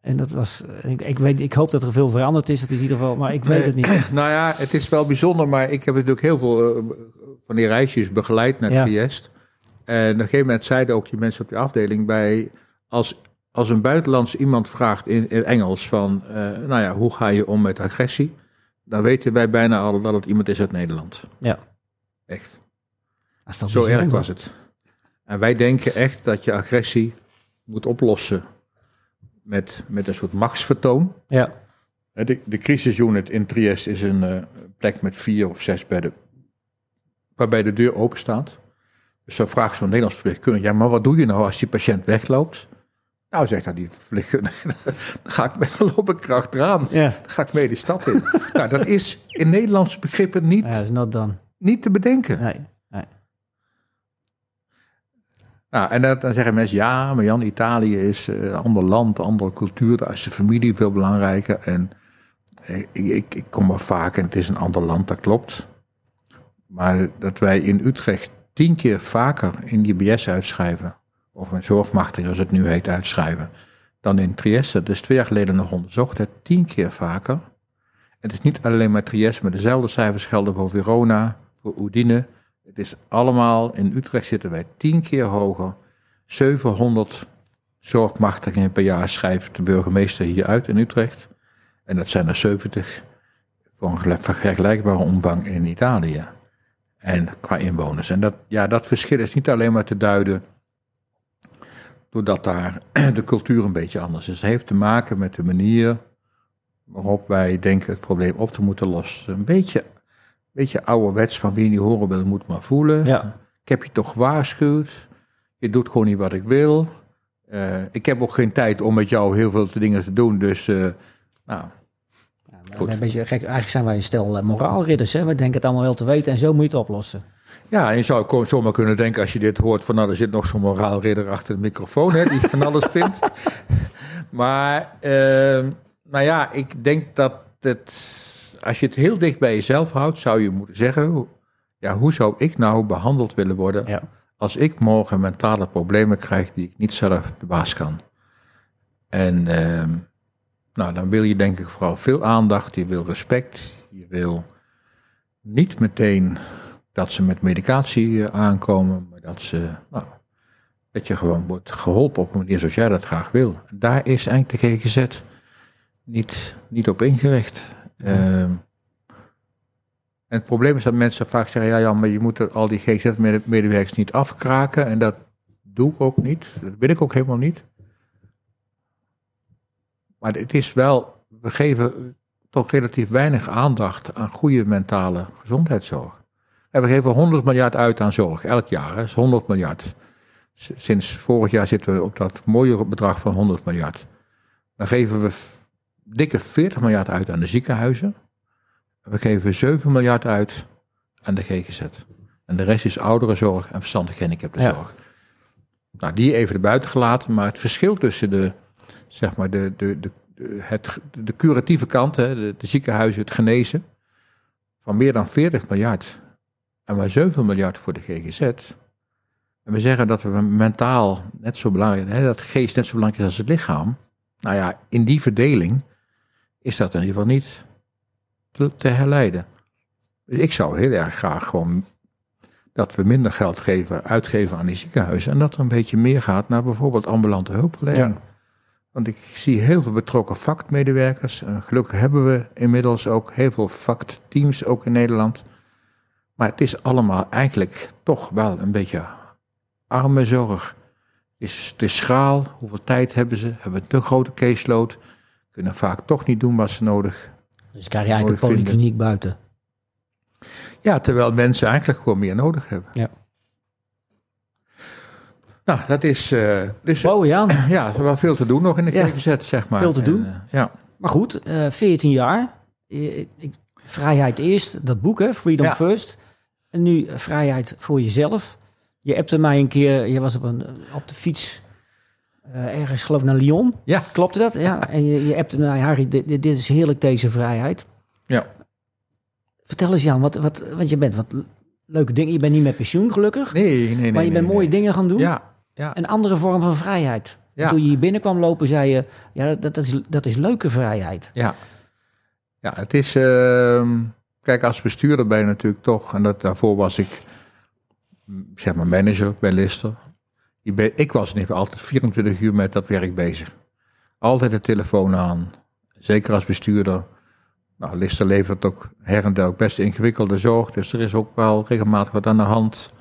[0.02, 2.76] en dat was, ik, ik, weet, ik hoop dat er veel veranderd is, dat is
[2.76, 4.10] in ieder geval, maar ik weet het niet.
[4.12, 6.84] Nou ja, het is wel bijzonder, maar ik heb natuurlijk heel veel uh,
[7.48, 8.84] van die reisjes begeleid naar ja.
[8.84, 9.30] Triest.
[9.86, 12.52] En op een gegeven moment zeiden ook die mensen op die afdeling bij,
[12.88, 17.28] als, als een buitenlands iemand vraagt in, in Engels van, uh, nou ja, hoe ga
[17.28, 18.36] je om met agressie?
[18.84, 21.24] Dan weten wij bijna al dat het iemand is uit Nederland.
[21.38, 21.60] Ja.
[22.26, 22.62] Echt.
[23.68, 24.54] Zo erg was het.
[25.26, 27.14] En wij denken echt dat je agressie
[27.64, 28.44] moet oplossen
[29.44, 31.14] met, met een soort machtsvertoon.
[31.28, 31.54] Ja.
[32.14, 34.42] De, de crisisunit in Trieste is een uh,
[34.78, 36.14] plek met vier of zes bedden,
[37.36, 38.58] waarbij de deur open staat.
[39.26, 42.06] Dus dan vraagt zo'n Nederlands verpleegkundige, ja, maar wat doe je nou als die patiënt
[42.06, 42.68] wegloopt?
[43.32, 44.68] Nou, zegt hij die verpleegkundige,
[45.24, 46.88] dan ga ik met loop ik erachteraan.
[46.90, 47.10] Ja.
[47.10, 48.24] Dan ga ik mee de stad in.
[48.54, 51.34] nou, dat is in Nederlandse begrippen niet, ja, is not done.
[51.58, 52.40] niet te bedenken.
[52.42, 52.66] Nee.
[55.72, 59.54] Nou, en dan zeggen mensen, ja, maar Jan, Italië is een uh, ander land, andere
[59.54, 61.60] cultuur, daar is de familie veel belangrijker.
[61.60, 61.92] En
[62.66, 65.68] ik, ik, ik kom er vaak en het is een ander land, dat klopt.
[66.68, 70.96] Maar dat wij in Utrecht tien keer vaker in die BS uitschrijven,
[71.34, 73.50] of een zorgmachtig als het nu heet uitschrijven,
[74.02, 74.80] dan in Trieste.
[74.80, 77.40] Dat is twee jaar geleden nog onderzocht, hè, tien keer vaker.
[78.20, 82.26] Het is niet alleen maar Trieste, maar dezelfde cijfers gelden voor Verona, voor Udine,
[82.72, 85.76] het is allemaal, in Utrecht zitten wij tien keer hoger.
[86.26, 87.26] 700
[87.80, 91.28] zorgmachtigingen per jaar schrijft de burgemeester hier uit in Utrecht.
[91.84, 93.04] En dat zijn er 70
[93.78, 96.28] voor een vergelijkbare omvang in Italië.
[96.98, 98.10] En qua inwoners.
[98.10, 100.44] En dat, ja, dat verschil is niet alleen maar te duiden
[102.12, 102.82] doordat daar
[103.14, 104.42] de cultuur een beetje anders is.
[104.42, 105.98] Het heeft te maken met de manier
[106.84, 109.34] waarop wij denken het probleem op te moeten lossen.
[109.34, 109.84] Een beetje
[110.52, 113.06] beetje ouderwets van wie niet horen wil, moet maar voelen.
[113.06, 113.40] Ja.
[113.62, 115.08] Ik heb je toch gewaarschuwd.
[115.58, 116.88] Je doet gewoon niet wat ik wil.
[117.48, 120.38] Eh, ik heb ook geen tijd om met jou heel veel dingen te doen.
[120.38, 120.88] Dus, uh,
[121.46, 121.64] nou,
[122.46, 123.42] ja, een beetje gek.
[123.42, 125.14] Eigenlijk zijn wij een stel uh, moraalridders.
[125.14, 125.26] Hè?
[125.26, 127.24] We denken het allemaal wel te weten en zo moet je het oplossen.
[127.68, 130.32] Ja, en je zou zomaar kunnen denken als je dit hoort van nou, er zit
[130.32, 133.20] nog zo'n moraalridder achter de microfoon hè, die van alles vindt.
[134.30, 135.70] Maar, ehm,
[136.04, 140.42] nou ja, ik denk dat het, als je het heel dicht bij jezelf houdt, zou
[140.42, 141.28] je moeten zeggen,
[141.78, 144.02] ja, hoe zou ik nou behandeld willen worden Ja.
[144.38, 148.02] als ik morgen mentale problemen krijg die ik niet zelf de baas kan.
[149.10, 149.90] En ehm,
[150.74, 154.44] nou, dan wil je denk ik vooral veel aandacht, je wil respect, je wil
[155.42, 156.38] niet meteen
[156.92, 160.04] dat ze met medicatie eh, aankomen, maar dat, ze, nou,
[160.92, 163.60] dat je gewoon wordt geholpen op een manier zoals jij dat graag wil.
[163.74, 165.22] Daar is eigenlijk de GGZ
[166.04, 167.72] niet, niet op ingericht.
[167.98, 168.52] Ehm,
[170.28, 173.94] en het probleem is dat mensen vaak zeggen, ja, maar je moet al die GGZ-medewerkers
[173.94, 174.86] niet afkraken.
[174.86, 175.16] En dat
[175.62, 176.48] doe ik ook niet.
[176.62, 177.64] Dat wil ik ook helemaal niet.
[180.20, 182.16] Maar het is wel, we geven
[182.50, 186.21] toch relatief weinig aandacht aan goede mentale gezondheidszorg.
[186.72, 188.96] En we geven 100 miljard uit aan zorg, elk jaar.
[188.96, 189.96] Dat is 100 miljard.
[190.76, 194.06] Sinds vorig jaar zitten we op dat mooie bedrag van 100 miljard.
[194.78, 195.32] Dan geven we
[196.04, 198.16] dikke 40 miljard uit aan de ziekenhuizen.
[199.02, 200.66] We geven 7 miljard uit
[201.22, 201.82] aan de GGZ.
[202.46, 204.94] En de rest is ouderenzorg en verstandig gehandicaptenzorg.
[204.98, 205.04] Ja.
[205.92, 208.52] Nou, die even erbuiten gelaten, maar het verschil tussen de,
[209.08, 210.12] zeg maar, de, de, de,
[210.60, 213.86] het, de curatieve kant, hè, de, de ziekenhuizen, het genezen,
[214.84, 216.20] van meer dan 40 miljard
[216.92, 218.42] en maar 7 miljard voor de GGZ.
[219.64, 223.22] En we zeggen dat we mentaal net zo belangrijk, hè, dat geest net zo belangrijk
[223.22, 223.98] is als het lichaam.
[224.40, 225.82] Nou ja, in die verdeling
[226.62, 227.66] is dat in ieder geval niet
[228.52, 229.46] te, te herleiden.
[230.26, 231.86] Dus ik zou heel erg graag gewoon
[232.74, 235.32] dat we minder geld geven, uitgeven aan die ziekenhuizen.
[235.32, 238.14] En dat er een beetje meer gaat naar bijvoorbeeld ambulante hulpverlening.
[238.14, 238.22] Ja.
[238.92, 241.44] Want ik zie heel veel betrokken vakmedewerkers.
[241.44, 245.44] En gelukkig hebben we inmiddels ook heel veel vakteams, ook in Nederland.
[246.42, 249.06] Maar het is allemaal eigenlijk toch wel een beetje
[249.88, 250.76] arme zorg.
[251.40, 253.54] Het is, het is schraal, hoeveel tijd hebben ze?
[253.58, 254.98] Hebben een te grote caseload?
[255.52, 257.32] Kunnen vaak toch niet doen wat ze nodig
[257.72, 259.38] Dus krijg je eigenlijk een polykliniek buiten.
[260.82, 262.90] Ja, terwijl mensen eigenlijk gewoon meer nodig hebben.
[262.94, 263.10] Ja.
[265.66, 266.32] Nou, dat is...
[266.32, 267.50] Uh, dus, wow, Jan.
[267.70, 269.06] Ja, er is wel veel te doen nog in de Ja.
[269.08, 269.80] GGZ, zeg maar.
[269.80, 270.26] Veel te doen.
[270.26, 270.72] En, uh, ja.
[270.98, 272.54] Maar goed, eh 14 jaar.
[272.88, 275.76] Eh, ik- vrijheid eerst, dat boek hè, Freedom Ja.
[275.76, 276.20] First.
[276.72, 278.58] En nu eh, vrijheid voor jezelf.
[279.02, 280.66] Je appte mij een keer, je was op, een,
[280.96, 281.62] op de fiets
[282.42, 283.76] eh, ergens, geloof ik, naar Lyon.
[283.84, 284.04] Ja.
[284.12, 284.54] Klopte dat?
[284.54, 284.90] Ja.
[284.90, 287.86] En je, je appte mij, Harry, dit, dit is heerlijk, deze vrijheid.
[288.28, 288.46] Ja.
[289.64, 291.26] Vertel eens Jan, wat, wat, want je bent wat
[291.86, 292.34] leuke dingen.
[292.34, 294.12] Je bent niet met pensioen gelukkig, Nee, nee, nee.
[294.12, 294.80] maar je nee, bent mooie nee.
[294.80, 295.20] dingen gaan doen.
[295.20, 295.42] Ja,
[295.74, 295.98] ja.
[295.98, 297.38] Een andere vorm van vrijheid.
[297.54, 297.70] Ja.
[297.70, 301.30] Toen je hier binnenkwam lopen, zei je, ja, dat, dat, is, dat is leuke vrijheid.
[301.34, 301.56] Ja,
[302.60, 303.16] ja het is.
[303.16, 304.00] ehm,
[304.42, 306.14] kijk, als bestuurder ben je natuurlijk toch.
[306.14, 307.22] En dat, daarvoor was ik.
[308.26, 309.94] mm, zeg maar manager bij Lister.
[310.64, 313.56] Ben, ik was in ieder geval altijd 24 uur met dat werk bezig.
[314.18, 315.52] Altijd de telefoon aan.
[316.00, 317.04] Zeker als bestuurder.
[317.78, 320.72] Nou, Lister levert ook her en der ook best ingewikkelde zorg.
[320.72, 322.94] Dus er is ook wel regelmatig wat aan de hand.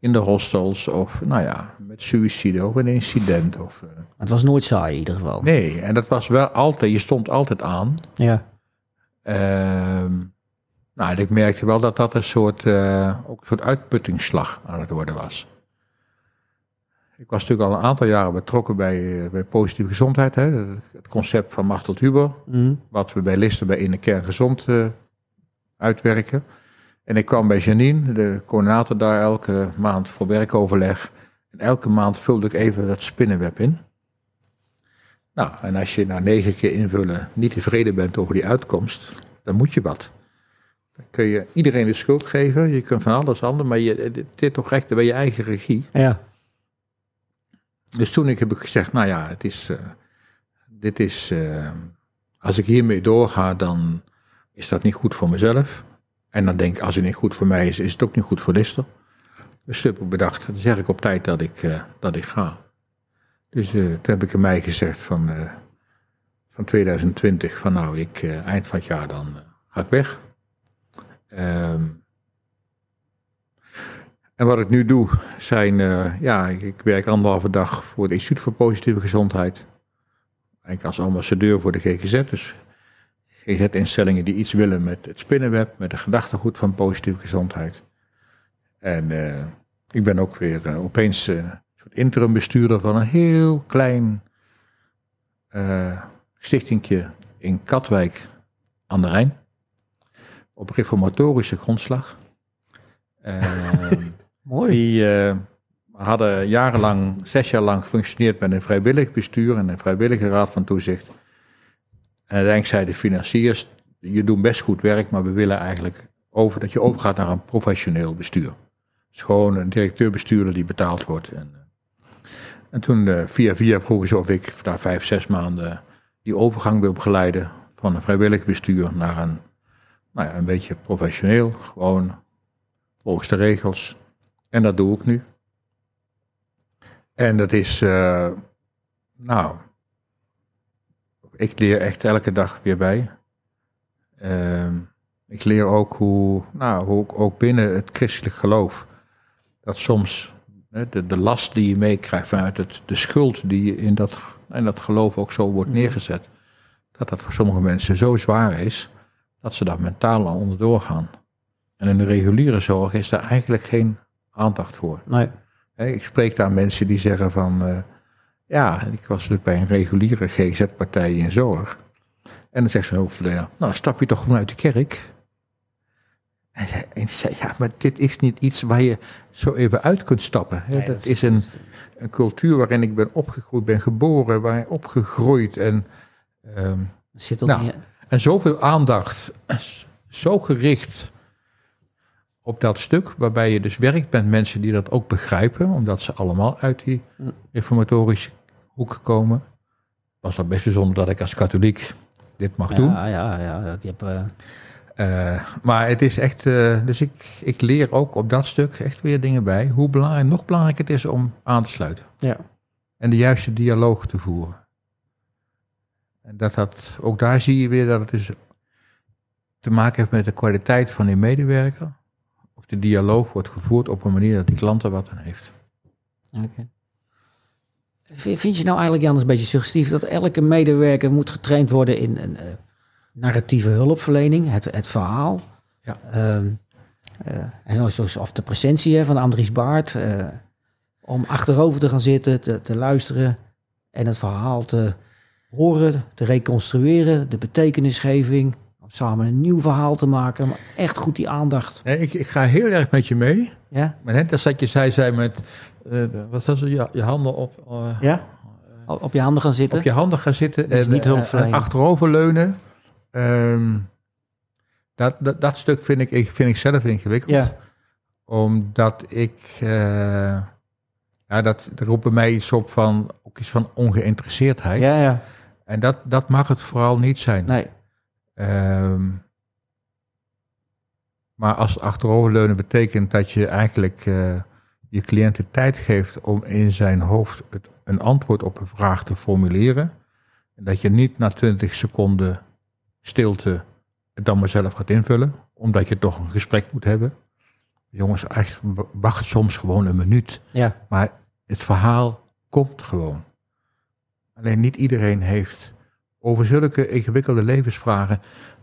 [0.00, 3.56] In de hostels of, nou ja, met suïcide of een incident.
[3.56, 3.88] Of, eh,
[4.18, 5.42] Het was nooit saai in ieder geval.
[5.42, 7.94] nee, en dat was wel altijd, je stond altijd aan.
[8.14, 8.46] Ja.
[9.22, 10.12] Ehm,
[10.98, 14.90] nou, ik merkte wel dat dat een soort, eh, ook een soort uitputtingsslag aan het
[14.90, 15.46] worden was.
[17.16, 20.34] Ik was natuurlijk al een aantal jaren betrokken bij, eh, bij positieve gezondheid.
[20.34, 20.50] Hè,
[20.92, 22.74] het concept van Machtel Huber, Mhm.
[22.88, 24.86] wat we bij Listen bij In de Kern Gezond eh,
[25.76, 26.44] uitwerken.
[27.04, 31.12] En ik kwam bij Janine, de coördinator daar, elke maand voor werkoverleg.
[31.50, 33.78] En elke maand vulde ik even dat spinnenweb in.
[35.34, 39.12] Nou, en als je na negen keer invullen niet tevreden bent over die uitkomst,
[39.44, 40.10] dan moet je wat.
[40.98, 44.52] Dan kun je iedereen de schuld geven, je kunt van alles anders, maar je, is
[44.52, 45.84] toch echt bij je eigen regie.
[45.92, 46.20] Ja.
[47.96, 49.76] Dus toen ik heb ik gezegd, nou ja, het is, eh,
[50.66, 51.70] dit is, eh,
[52.38, 54.02] als ik hiermee doorga, dan
[54.52, 55.84] is dat niet goed voor mezelf.
[56.30, 58.24] En dan denk ik, als het niet goed voor mij is, is het ook niet
[58.24, 58.84] goed voor Lister.
[59.64, 62.24] Dus toen heb ik bedacht, dan zeg ik op tijd dat ik, eh, dat ik
[62.24, 62.56] ga.
[63.50, 65.30] Dus toen heb ik in mei gezegd van,
[66.50, 69.26] van 2020, van nou, ik, eind van het jaar dan
[69.68, 70.20] ga ik weg.
[71.38, 71.82] Ehm,
[74.34, 75.08] en wat ik nu doe,
[75.38, 79.66] zijn, eh, ja, ik, ik werk anderhalve dag voor het Instituut voor Positieve Gezondheid.
[80.62, 82.54] Eigenlijk als ambassadeur voor de GGZ, dus
[83.28, 87.82] GGZ-instellingen die iets willen met het spinnenweb, met het gedachtegoed van positieve gezondheid.
[88.78, 89.46] En eh,
[89.90, 91.52] ik ben ook weer eh, opeens eh,
[91.90, 94.22] interim bestuurder van een heel klein
[96.38, 98.28] stichtingje in Katwijk
[98.86, 99.36] aan de Rijn.
[100.58, 102.18] Op reformatorische grondslag.
[104.42, 104.70] Mooi.
[104.70, 105.36] Die uh,
[105.92, 110.64] hadden jarenlang, zes jaar lang gefunctioneerd met een vrijwillig bestuur en een vrijwillige raad van
[110.64, 111.08] toezicht.
[111.08, 111.14] En
[112.36, 113.68] uiteindelijk zeiden de financiers,
[114.00, 117.44] je doet best goed werk, maar we willen eigenlijk over, dat je overgaat naar een
[117.44, 118.52] professioneel bestuur.
[119.10, 121.28] Dus gewoon een directeur-bestuurder die betaald wordt.
[121.28, 121.60] En, uh,
[122.70, 125.82] en toen uh, via via vroegen ze of ik daar vijf, zes maanden
[126.22, 129.38] die overgang wil begeleiden van een vrijwillig bestuur naar een,
[130.18, 132.22] nou ja, een beetje professioneel, gewoon
[133.02, 133.96] volgens de regels.
[134.48, 135.22] En dat doe ik nu.
[137.14, 138.30] En dat is, uh,
[139.16, 139.56] nou,
[141.36, 143.10] ik leer echt elke dag weer bij.
[144.22, 144.72] Uh,
[145.28, 148.86] ik leer ook hoe, nou, hoe ik ook binnen het christelijk geloof,
[149.60, 150.32] dat soms
[150.70, 154.18] hè, de, de last die je meekrijgt vanuit het, de schuld die in dat,
[154.50, 156.28] in dat geloof ook zo wordt neergezet,
[156.92, 158.90] dat dat voor sommige mensen zo zwaar is,
[159.48, 161.10] dat ze daar mentaal al onderdoor gaan.
[161.76, 163.98] En in de reguliere zorg is daar eigenlijk geen
[164.30, 165.00] aandacht voor.
[165.04, 165.28] Nee.
[165.76, 167.78] Ik spreek daar mensen die zeggen van, uh,
[168.46, 171.78] ja, ik was dus bij een reguliere GZ-partij in zorg.
[172.50, 175.10] En dan zegt zijn hoofdverlener, nou stap je toch gewoon uit de kerk?
[176.52, 178.98] En hij zei, ja, maar dit is niet iets waar je
[179.30, 180.64] zo even uit kunt stappen.
[180.68, 181.42] Nee, dat, dat, is een,
[181.96, 185.56] een, cultuur waarin ik ben opgegroeid, ben geboren, waar opgegroeid.
[185.56, 185.86] En,
[186.56, 187.74] um, Zit nou, niet...
[188.08, 189.32] en zoveel aandacht,
[190.08, 191.12] zo gericht
[192.42, 196.14] op dat stuk, waarbij je dus werkt met mensen die dat ook begrijpen, omdat ze
[196.14, 197.02] allemaal uit die
[197.52, 198.30] reformatorische
[198.66, 199.42] hoek komen.
[200.20, 201.94] Was dat best bijzonder dat ik als katholiek
[202.36, 202.90] dit mag ja, doen.
[202.90, 204.02] Ja, ja, je hebt...
[204.02, 204.20] Uh...
[205.00, 209.00] Uh, maar het is echt, uh, dus ik, ik leer ook op dat stuk echt
[209.00, 209.68] weer dingen bij.
[209.68, 212.04] Hoe belangrijk, nog belangrijker het is om aan te sluiten.
[212.18, 212.36] Ja.
[212.96, 214.56] En de juiste dialoog te voeren.
[216.28, 218.30] En dat dat, ook daar zie je weer dat het dus
[219.60, 221.92] te maken heeft met de kwaliteit van die medewerker.
[222.54, 225.52] Of de dialoog wordt gevoerd op een manier dat die klant er wat aan heeft.
[226.32, 226.44] Oké.
[226.44, 226.68] Okay.
[228.36, 232.16] Vind je nou eigenlijk, Jan, een beetje suggestief dat elke medewerker moet getraind worden in
[232.16, 232.40] een uh,
[233.12, 235.40] narratieve hulpverlening, het, het verhaal?
[235.82, 235.96] Ja.
[236.14, 236.44] Uh,
[237.26, 239.96] uh, en zoals of de presentie hè, van Andries Baart,
[241.00, 243.38] om achterover te gaan zitten, te, te, luisteren
[243.90, 244.94] en het verhaal te
[245.50, 251.16] horen, te reconstrueren, de betekenisgeving, om samen een nieuw verhaal te maken, maar echt goed
[251.16, 251.80] die aandacht.
[251.84, 253.52] Nee, ik, ik ga heel erg met je mee.
[253.68, 253.96] Ja?
[254.02, 255.40] Maar net als dat je zei, zei met
[255.92, 257.64] uh, wat was het, je, je handen op.
[257.70, 258.26] Uh, ja?
[258.86, 259.78] Op je handen gaan zitten?
[259.78, 262.56] Op je handen gaan zitten en, niet en achteroverleunen.
[263.10, 263.88] Um,
[264.94, 267.30] dat, dat, dat, stuk vind ik, ik, vind ik zelf ingewikkeld.
[267.30, 267.56] Ja.
[268.24, 269.58] Omdat ik.
[269.62, 269.68] Uh,
[271.28, 273.10] ja, dat, dat roept bij mij iets op van.
[273.22, 274.80] Ook iets van ongeïnteresseerdheid.
[274.80, 275.20] Ja, ja.
[275.68, 277.44] En dat, dat mag het vooral niet zijn.
[277.44, 277.66] Nee.
[278.34, 279.22] Um,
[281.34, 284.40] maar als achteroverleunen betekent dat je eigenlijk uh,
[284.88, 289.04] je cliënt de tijd geeft om in zijn hoofd het, een antwoord op een vraag
[289.04, 289.92] te formuleren.
[290.54, 292.40] En dat je niet na 20 seconden
[293.02, 293.64] stilte
[294.14, 297.14] het dan maar zelf gaat invullen, omdat je toch een gesprek moet hebben.
[297.88, 298.60] Jongens, echt,
[298.92, 300.40] wacht soms gewoon een minuut.
[300.50, 300.76] Ja.
[300.88, 301.12] Maar
[301.46, 303.24] het verhaal komt gewoon.
[304.38, 305.72] Alleen niet iedereen heeft
[306.18, 308.20] over zulke ingewikkelde levensvragen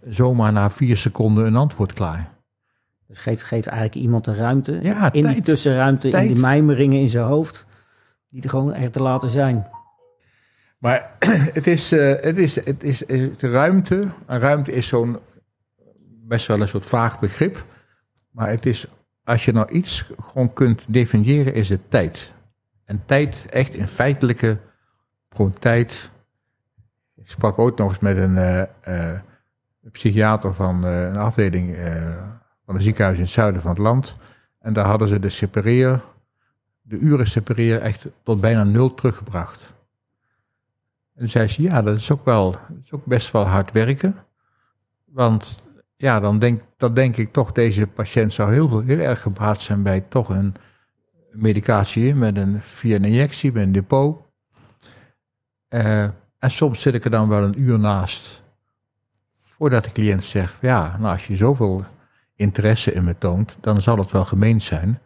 [0.07, 2.34] zomaar na vier seconden een antwoord klaar.
[3.07, 5.34] Dus geeft, geeft eigenlijk iemand de ruimte, ja, in tijd.
[5.34, 6.28] die tussenruimte, tijd.
[6.28, 7.65] in die mijmeringen in zijn hoofd,
[8.30, 9.67] die er gewoon er te laten zijn.
[10.78, 11.11] Maar
[11.57, 13.03] het is, uh, het is, het is
[13.38, 14.03] de ruimte.
[14.26, 15.17] En ruimte is zo'n
[16.28, 17.65] best wel een soort vaag begrip.
[18.32, 18.88] Maar het is,
[19.23, 22.32] als je nou iets gewoon kunt definiëren, is het tijd.
[22.86, 24.57] En tijd echt in feitelijke,
[25.36, 26.09] gewoon tijd.
[27.15, 29.19] Ik sprak ooit nog eens met een, uh, uh,
[29.91, 31.77] psychiater van een afdeling
[32.65, 34.17] van een ziekenhuis in het zuiden van het land.
[34.59, 36.01] En daar hadden ze de separeer,
[36.81, 39.73] de uren separeer echt tot bijna nul teruggebracht.
[41.13, 44.15] En toen zei ze, ja, dat is ook wel, is ook best wel hard werken.
[45.05, 45.63] Want
[45.95, 49.61] ja, dan denk, dan denk ik toch, deze patiënt zou heel, veel, heel erg gebaat
[49.61, 50.55] zijn bij toch een
[51.31, 54.24] medicatie met een, via een injectie, met een depot.
[55.76, 56.03] Uh,
[56.39, 58.41] en soms zit ik er dan wel een uur naast,
[59.41, 61.86] voordat de cliënt zegt, ja, nou als je zoveel
[62.36, 64.99] interesse in me toont, dan zal het wel gemeend zijn.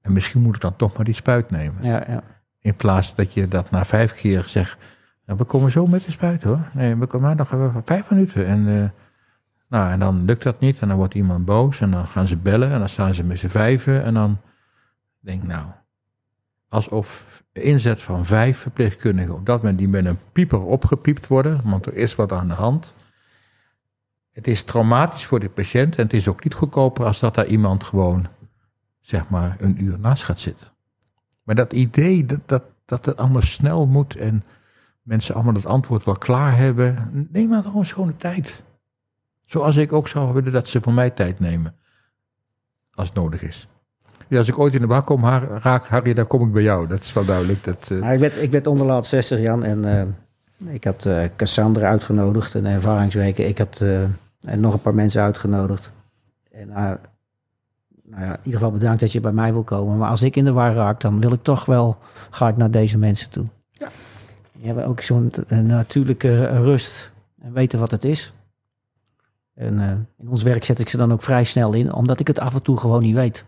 [0.00, 1.82] En misschien moet ik dan toch maar die spuit nemen.
[1.82, 2.22] Ja, ja.
[2.60, 4.78] In plaats dat je dat na vijf keer zegt,
[5.26, 6.68] nou, we komen zo met de spuit hoor.
[6.72, 8.46] Nee, we komen nog even vijf minuten.
[8.46, 8.84] En, uh,
[9.68, 12.36] nou, en dan lukt dat niet en dan wordt iemand boos en dan gaan ze
[12.36, 14.04] bellen en dan staan ze met z'n vijven.
[14.04, 14.40] En dan
[15.20, 15.66] denk ik, nou,
[16.68, 21.86] alsof inzet van vijf verpleegkundigen op dat moment die met een pieper opgepiept worden, want
[21.86, 22.94] er is wat aan de hand.
[24.32, 27.46] Het is traumatisch voor de patiënt en het is ook niet goedkoper als dat daar
[27.46, 28.26] iemand gewoon,
[29.00, 30.66] zeg maar, een uur naast gaat zitten.
[31.42, 34.44] Maar dat idee dat, dat, dat het allemaal snel moet en
[35.02, 38.62] mensen allemaal het antwoord wel klaar hebben, neem maar gewoon schone tijd.
[39.44, 41.74] Zoals ik ook zou willen dat ze voor mij tijd nemen,
[42.94, 43.68] als het nodig is.
[44.28, 46.86] Ja, als ik ooit in de bak kom, raak, Harry, dan kom ik bij jou.
[46.86, 47.64] Dat is wel duidelijk.
[47.64, 49.64] Dat, eh, Nou, ik, werd, ik werd onderlaat 60, Jan.
[49.64, 53.48] En eh, ik had eh Cassandra uitgenodigd, een ervaringsweken.
[53.48, 54.02] Ik had eh,
[54.40, 55.90] en nog een paar mensen uitgenodigd.
[56.50, 59.98] En nou ja, in ieder geval bedankt dat je bij mij wil komen.
[59.98, 61.96] Maar als ik in de war raak, dan wil ik toch wel,
[62.30, 63.44] ga ik naar deze mensen toe.
[63.70, 63.88] Ja.
[64.52, 67.10] Die hebben ook zo'n natuurlijke rust
[67.42, 68.32] en weten wat het is.
[69.58, 72.26] En eh, in ons werk zet ik ze dan ook vrij snel in, omdat ik
[72.26, 73.44] het af en toe gewoon niet weet.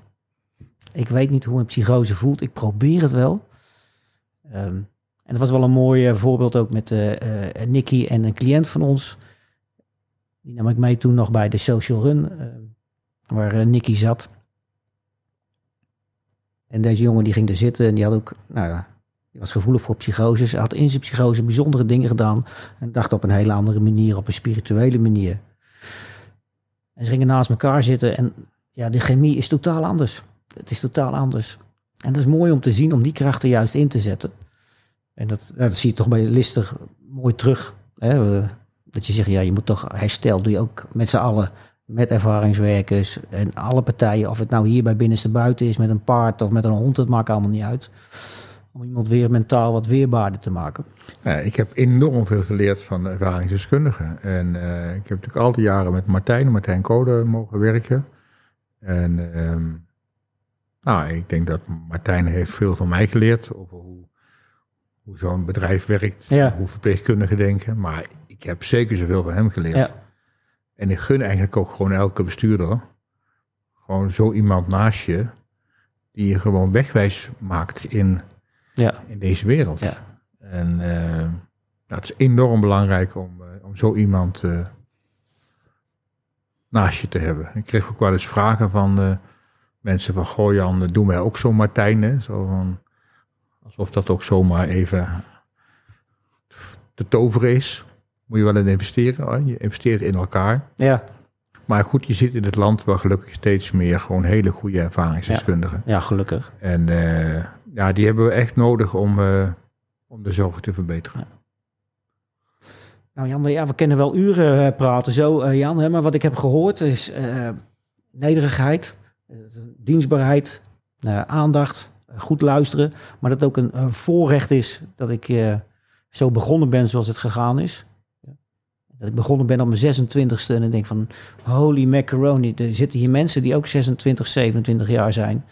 [0.92, 2.40] Ik weet niet hoe een psychose voelt.
[2.40, 3.48] Ik probeer het wel.
[4.52, 4.74] Ehm,
[5.24, 8.68] en dat was wel een mooi eh, voorbeeld ook met eh Nicky en een cliënt
[8.68, 9.16] van ons.
[10.40, 12.46] Die nam ik mee toen nog bij de Social Run, eh,
[13.26, 14.28] waar Nicky zat.
[16.66, 18.86] En deze jongen die ging er zitten en die had ook, nou ja,
[19.30, 20.52] die was gevoelig voor psychoses.
[20.52, 22.44] Hij had in zijn psychose bijzondere dingen gedaan.
[22.78, 25.38] En dacht op een hele andere manier, op een spirituele manier.
[26.94, 28.32] En ze gingen naast elkaar zitten en
[28.70, 30.22] ja, de chemie is totaal anders.
[30.54, 31.58] Het is totaal anders.
[31.98, 34.30] En dat is mooi om te zien, om die krachten juist in te zetten.
[35.14, 36.72] En dat, dat zie je toch bij Lister
[37.08, 37.74] mooi terug.
[37.98, 38.42] Hè?
[38.84, 41.50] Dat je zegt, ja, je moet toch herstel, doe je ook met z'n allen.
[41.84, 44.30] Met ervaringswerkers en alle partijen.
[44.30, 46.96] Of het nou hier bij binnenste buiten is, met een paard of met een hond,
[46.96, 47.90] het maakt allemaal niet uit.
[48.72, 50.84] Om iemand weer mentaal wat weerbaarder te maken.
[51.22, 54.22] Ja, ik heb enorm veel geleerd van ervaringsdeskundigen.
[54.22, 58.04] En eh, ik heb natuurlijk al die jaren met Martijn, Martijn Code mogen werken.
[58.80, 59.68] En ehm,
[60.80, 64.08] nou, ik denk dat Martijn heeft veel van mij geleerd over hoe,
[65.02, 66.54] hoe zo'n bedrijf werkt, Ja.
[66.56, 67.80] hoe verpleegkundigen denken.
[67.80, 69.76] Maar ik heb zeker zoveel van hem geleerd.
[69.76, 69.90] Ja.
[70.76, 72.80] En ik gun eigenlijk ook gewoon elke bestuurder
[73.84, 75.26] gewoon zo iemand naast je
[76.12, 78.20] die je gewoon wegwijs maakt in,
[78.74, 79.80] Ja, in deze wereld.
[79.80, 79.96] Ja.
[80.38, 81.16] En eh,
[81.86, 84.66] nou, het is enorm belangrijk om, eh, om zo iemand eh,
[86.68, 87.50] naast je te hebben.
[87.54, 89.16] Ik kreeg ook wel eens vragen van eh,
[89.80, 92.02] mensen van, goh Jan, doen wij ook zo Martijn?
[92.02, 92.20] Hè?
[92.20, 92.78] Zo van,
[93.64, 95.24] alsof dat ook zomaar even
[96.94, 97.84] te toveren is.
[98.26, 99.24] Moet je wel in investeren.
[99.26, 99.40] Hoor.
[99.40, 100.64] Je investeert in elkaar.
[100.74, 101.04] ja,
[101.64, 105.82] Maar goed, je ziet in het land wel gelukkig steeds meer gewoon hele goede ervaringsdeskundigen.
[105.84, 106.52] ja, gelukkig.
[106.58, 109.48] En eh, ja, die hebben we echt nodig om, eh,
[110.06, 111.24] om de zorg te verbeteren.
[113.14, 115.78] Nou Jan, we- ja, we kunnen wel uren eh, praten zo, Jan.
[115.78, 117.12] Hè, maar wat ik heb gehoord is
[118.10, 118.94] nederigheid,
[119.76, 120.62] dienstbaarheid,
[121.00, 122.92] eh, aandacht, eh, goed luisteren.
[123.18, 125.54] Maar dat het ook een, voorrecht is dat ik eh,
[126.10, 127.84] zo begonnen ben zoals het gegaan is.
[128.98, 131.08] Dat ik begonnen ben op mijn 26e en denk van
[131.44, 132.54] holy macaroni.
[132.56, 135.44] Er zitten hier mensen die ook 26, 27 jaar zijn.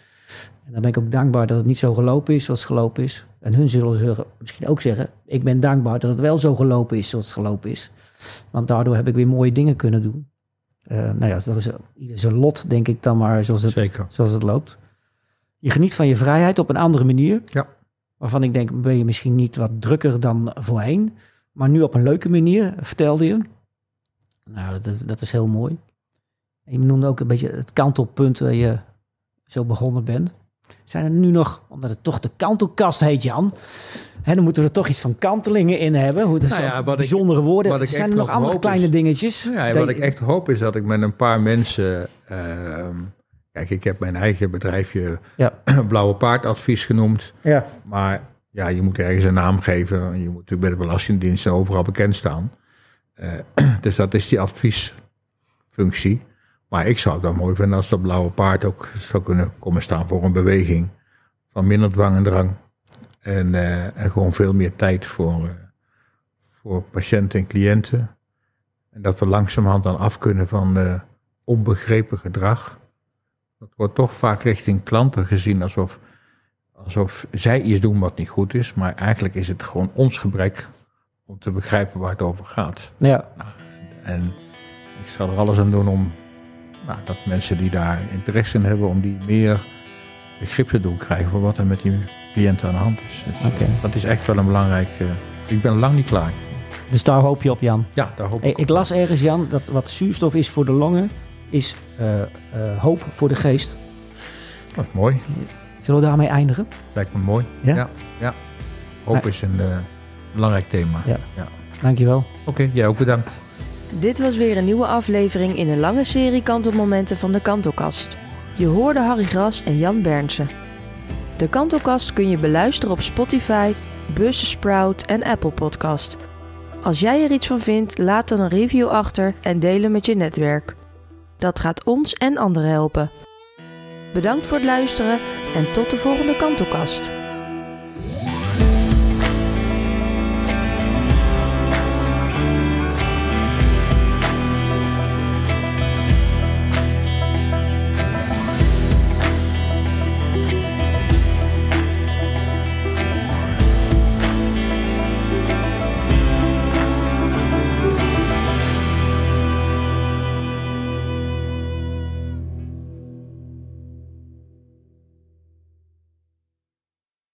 [0.65, 3.03] En dan ben ik ook dankbaar dat het niet zo gelopen is zoals het gelopen
[3.03, 3.25] is.
[3.39, 7.09] En hun zullen misschien ook zeggen, ik ben dankbaar dat het wel zo gelopen is
[7.09, 7.91] zoals het gelopen is.
[8.49, 10.27] Want daardoor heb ik weer mooie dingen kunnen doen.
[10.89, 14.05] Eh, nou ja, dat is ieder zijn lot, denk ik dan maar, zoals het, Zeker.
[14.09, 14.77] zoals het loopt.
[15.59, 17.41] Je geniet van je vrijheid op een andere manier.
[17.45, 17.67] Ja.
[18.17, 21.17] Waarvan ik denk, ben je misschien niet wat drukker dan voorheen.
[21.51, 23.39] Maar nu op een leuke manier, vertelde je.
[24.45, 25.77] Nou, dat, is- dat is heel mooi.
[26.65, 28.77] En je noemde ook een beetje het kantelpunt waar je
[29.45, 30.31] zo begonnen bent.
[30.83, 33.53] Zijn er nu nog, omdat het toch de kantelkast heet, Jan.
[34.21, 36.23] Hè, dan moeten we er toch iets van kantelingen in hebben.
[36.25, 37.71] Hoe dat Nou zo ja, wat ik- bijzondere woorden.
[37.71, 39.43] wat ik zijn er nog andere kleine is- dingetjes?
[39.43, 42.07] Ja, en Denk- wat ik echt hoop is dat ik met een paar mensen.
[42.27, 42.95] ehm,
[43.51, 45.53] kijk, ik heb mijn eigen bedrijfje Ja.
[45.87, 47.33] Blauwe Paardadvies genoemd.
[47.41, 49.97] Ja, Maar ja, je moet ergens een naam geven.
[50.21, 52.51] Je moet natuurlijk bij de Belastingdienst overal bekend staan.
[53.13, 53.29] Eh,
[53.81, 56.21] dus dat is die adviesfunctie.
[56.69, 59.81] Maar ik zou het wel mooi vinden als dat Blauwe Paard ook zou kunnen komen
[59.81, 60.87] staan voor een beweging
[61.51, 62.49] van minder dwang en drang.
[63.29, 65.49] En, eh, en gewoon veel meer tijd voor, eh,
[66.61, 68.15] voor patiënten en cliënten.
[68.91, 70.99] En dat we langzamerhand dan af kunnen van eh,
[71.43, 72.79] onbegrepen gedrag.
[73.59, 75.99] Dat wordt toch vaak richting klanten gezien alsof,
[76.73, 78.73] alsof zij iets doen wat niet goed is.
[78.73, 80.67] Maar eigenlijk is het gewoon ons gebrek
[81.25, 82.91] om te begrijpen waar het over gaat.
[82.97, 83.53] ja,
[84.03, 84.23] En
[85.01, 86.11] ik zal er alles aan doen om
[86.87, 89.65] nou, dat mensen die daar interesse in hebben, om die meer
[90.39, 93.23] begrip te doen krijgen voor wat er met die cliënten aan de hand is.
[93.25, 93.65] Dus Oké.
[93.81, 94.89] dat is echt wel een belangrijk.
[94.99, 95.07] eh,
[95.55, 96.31] ik ben lang niet klaar.
[96.89, 97.85] dus daar hoop je op, Jan.
[97.93, 98.57] Ja, daar hoop Hey, ik.
[98.57, 101.11] ik las ergens, Jan, dat wat zuurstof is voor de longen,
[101.49, 102.27] is eh, eh,
[102.77, 103.75] hoop voor de geest.
[104.75, 105.21] Dat is mooi.
[105.81, 106.67] Zullen we daarmee eindigen?
[106.93, 107.45] Lijkt me mooi.
[107.61, 107.75] Ja?
[107.75, 107.89] Ja.
[108.19, 108.33] ja.
[109.03, 109.77] Hoop is een eh,
[110.33, 111.01] belangrijk thema.
[111.05, 111.47] Ja.
[111.81, 112.25] Dankjewel.
[112.45, 113.31] Oké, jij ook bedankt.
[113.99, 118.17] Dit was weer een nieuwe aflevering in een lange serie kantelmomenten van de Kantelkast.
[118.55, 120.47] Je hoorde Harry Gras en Jan Bernsen.
[121.39, 123.73] De Kantelkast kun je beluisteren op Spotify,
[124.13, 126.17] Buzzsprout en Apple Podcast.
[126.83, 130.05] Als jij er iets van vindt, laat dan een review achter en deel hem met
[130.05, 130.75] je netwerk.
[131.37, 133.11] Dat gaat ons en anderen helpen.
[134.13, 135.19] Bedankt voor het luisteren
[135.55, 137.18] en tot de volgende Kantelkast.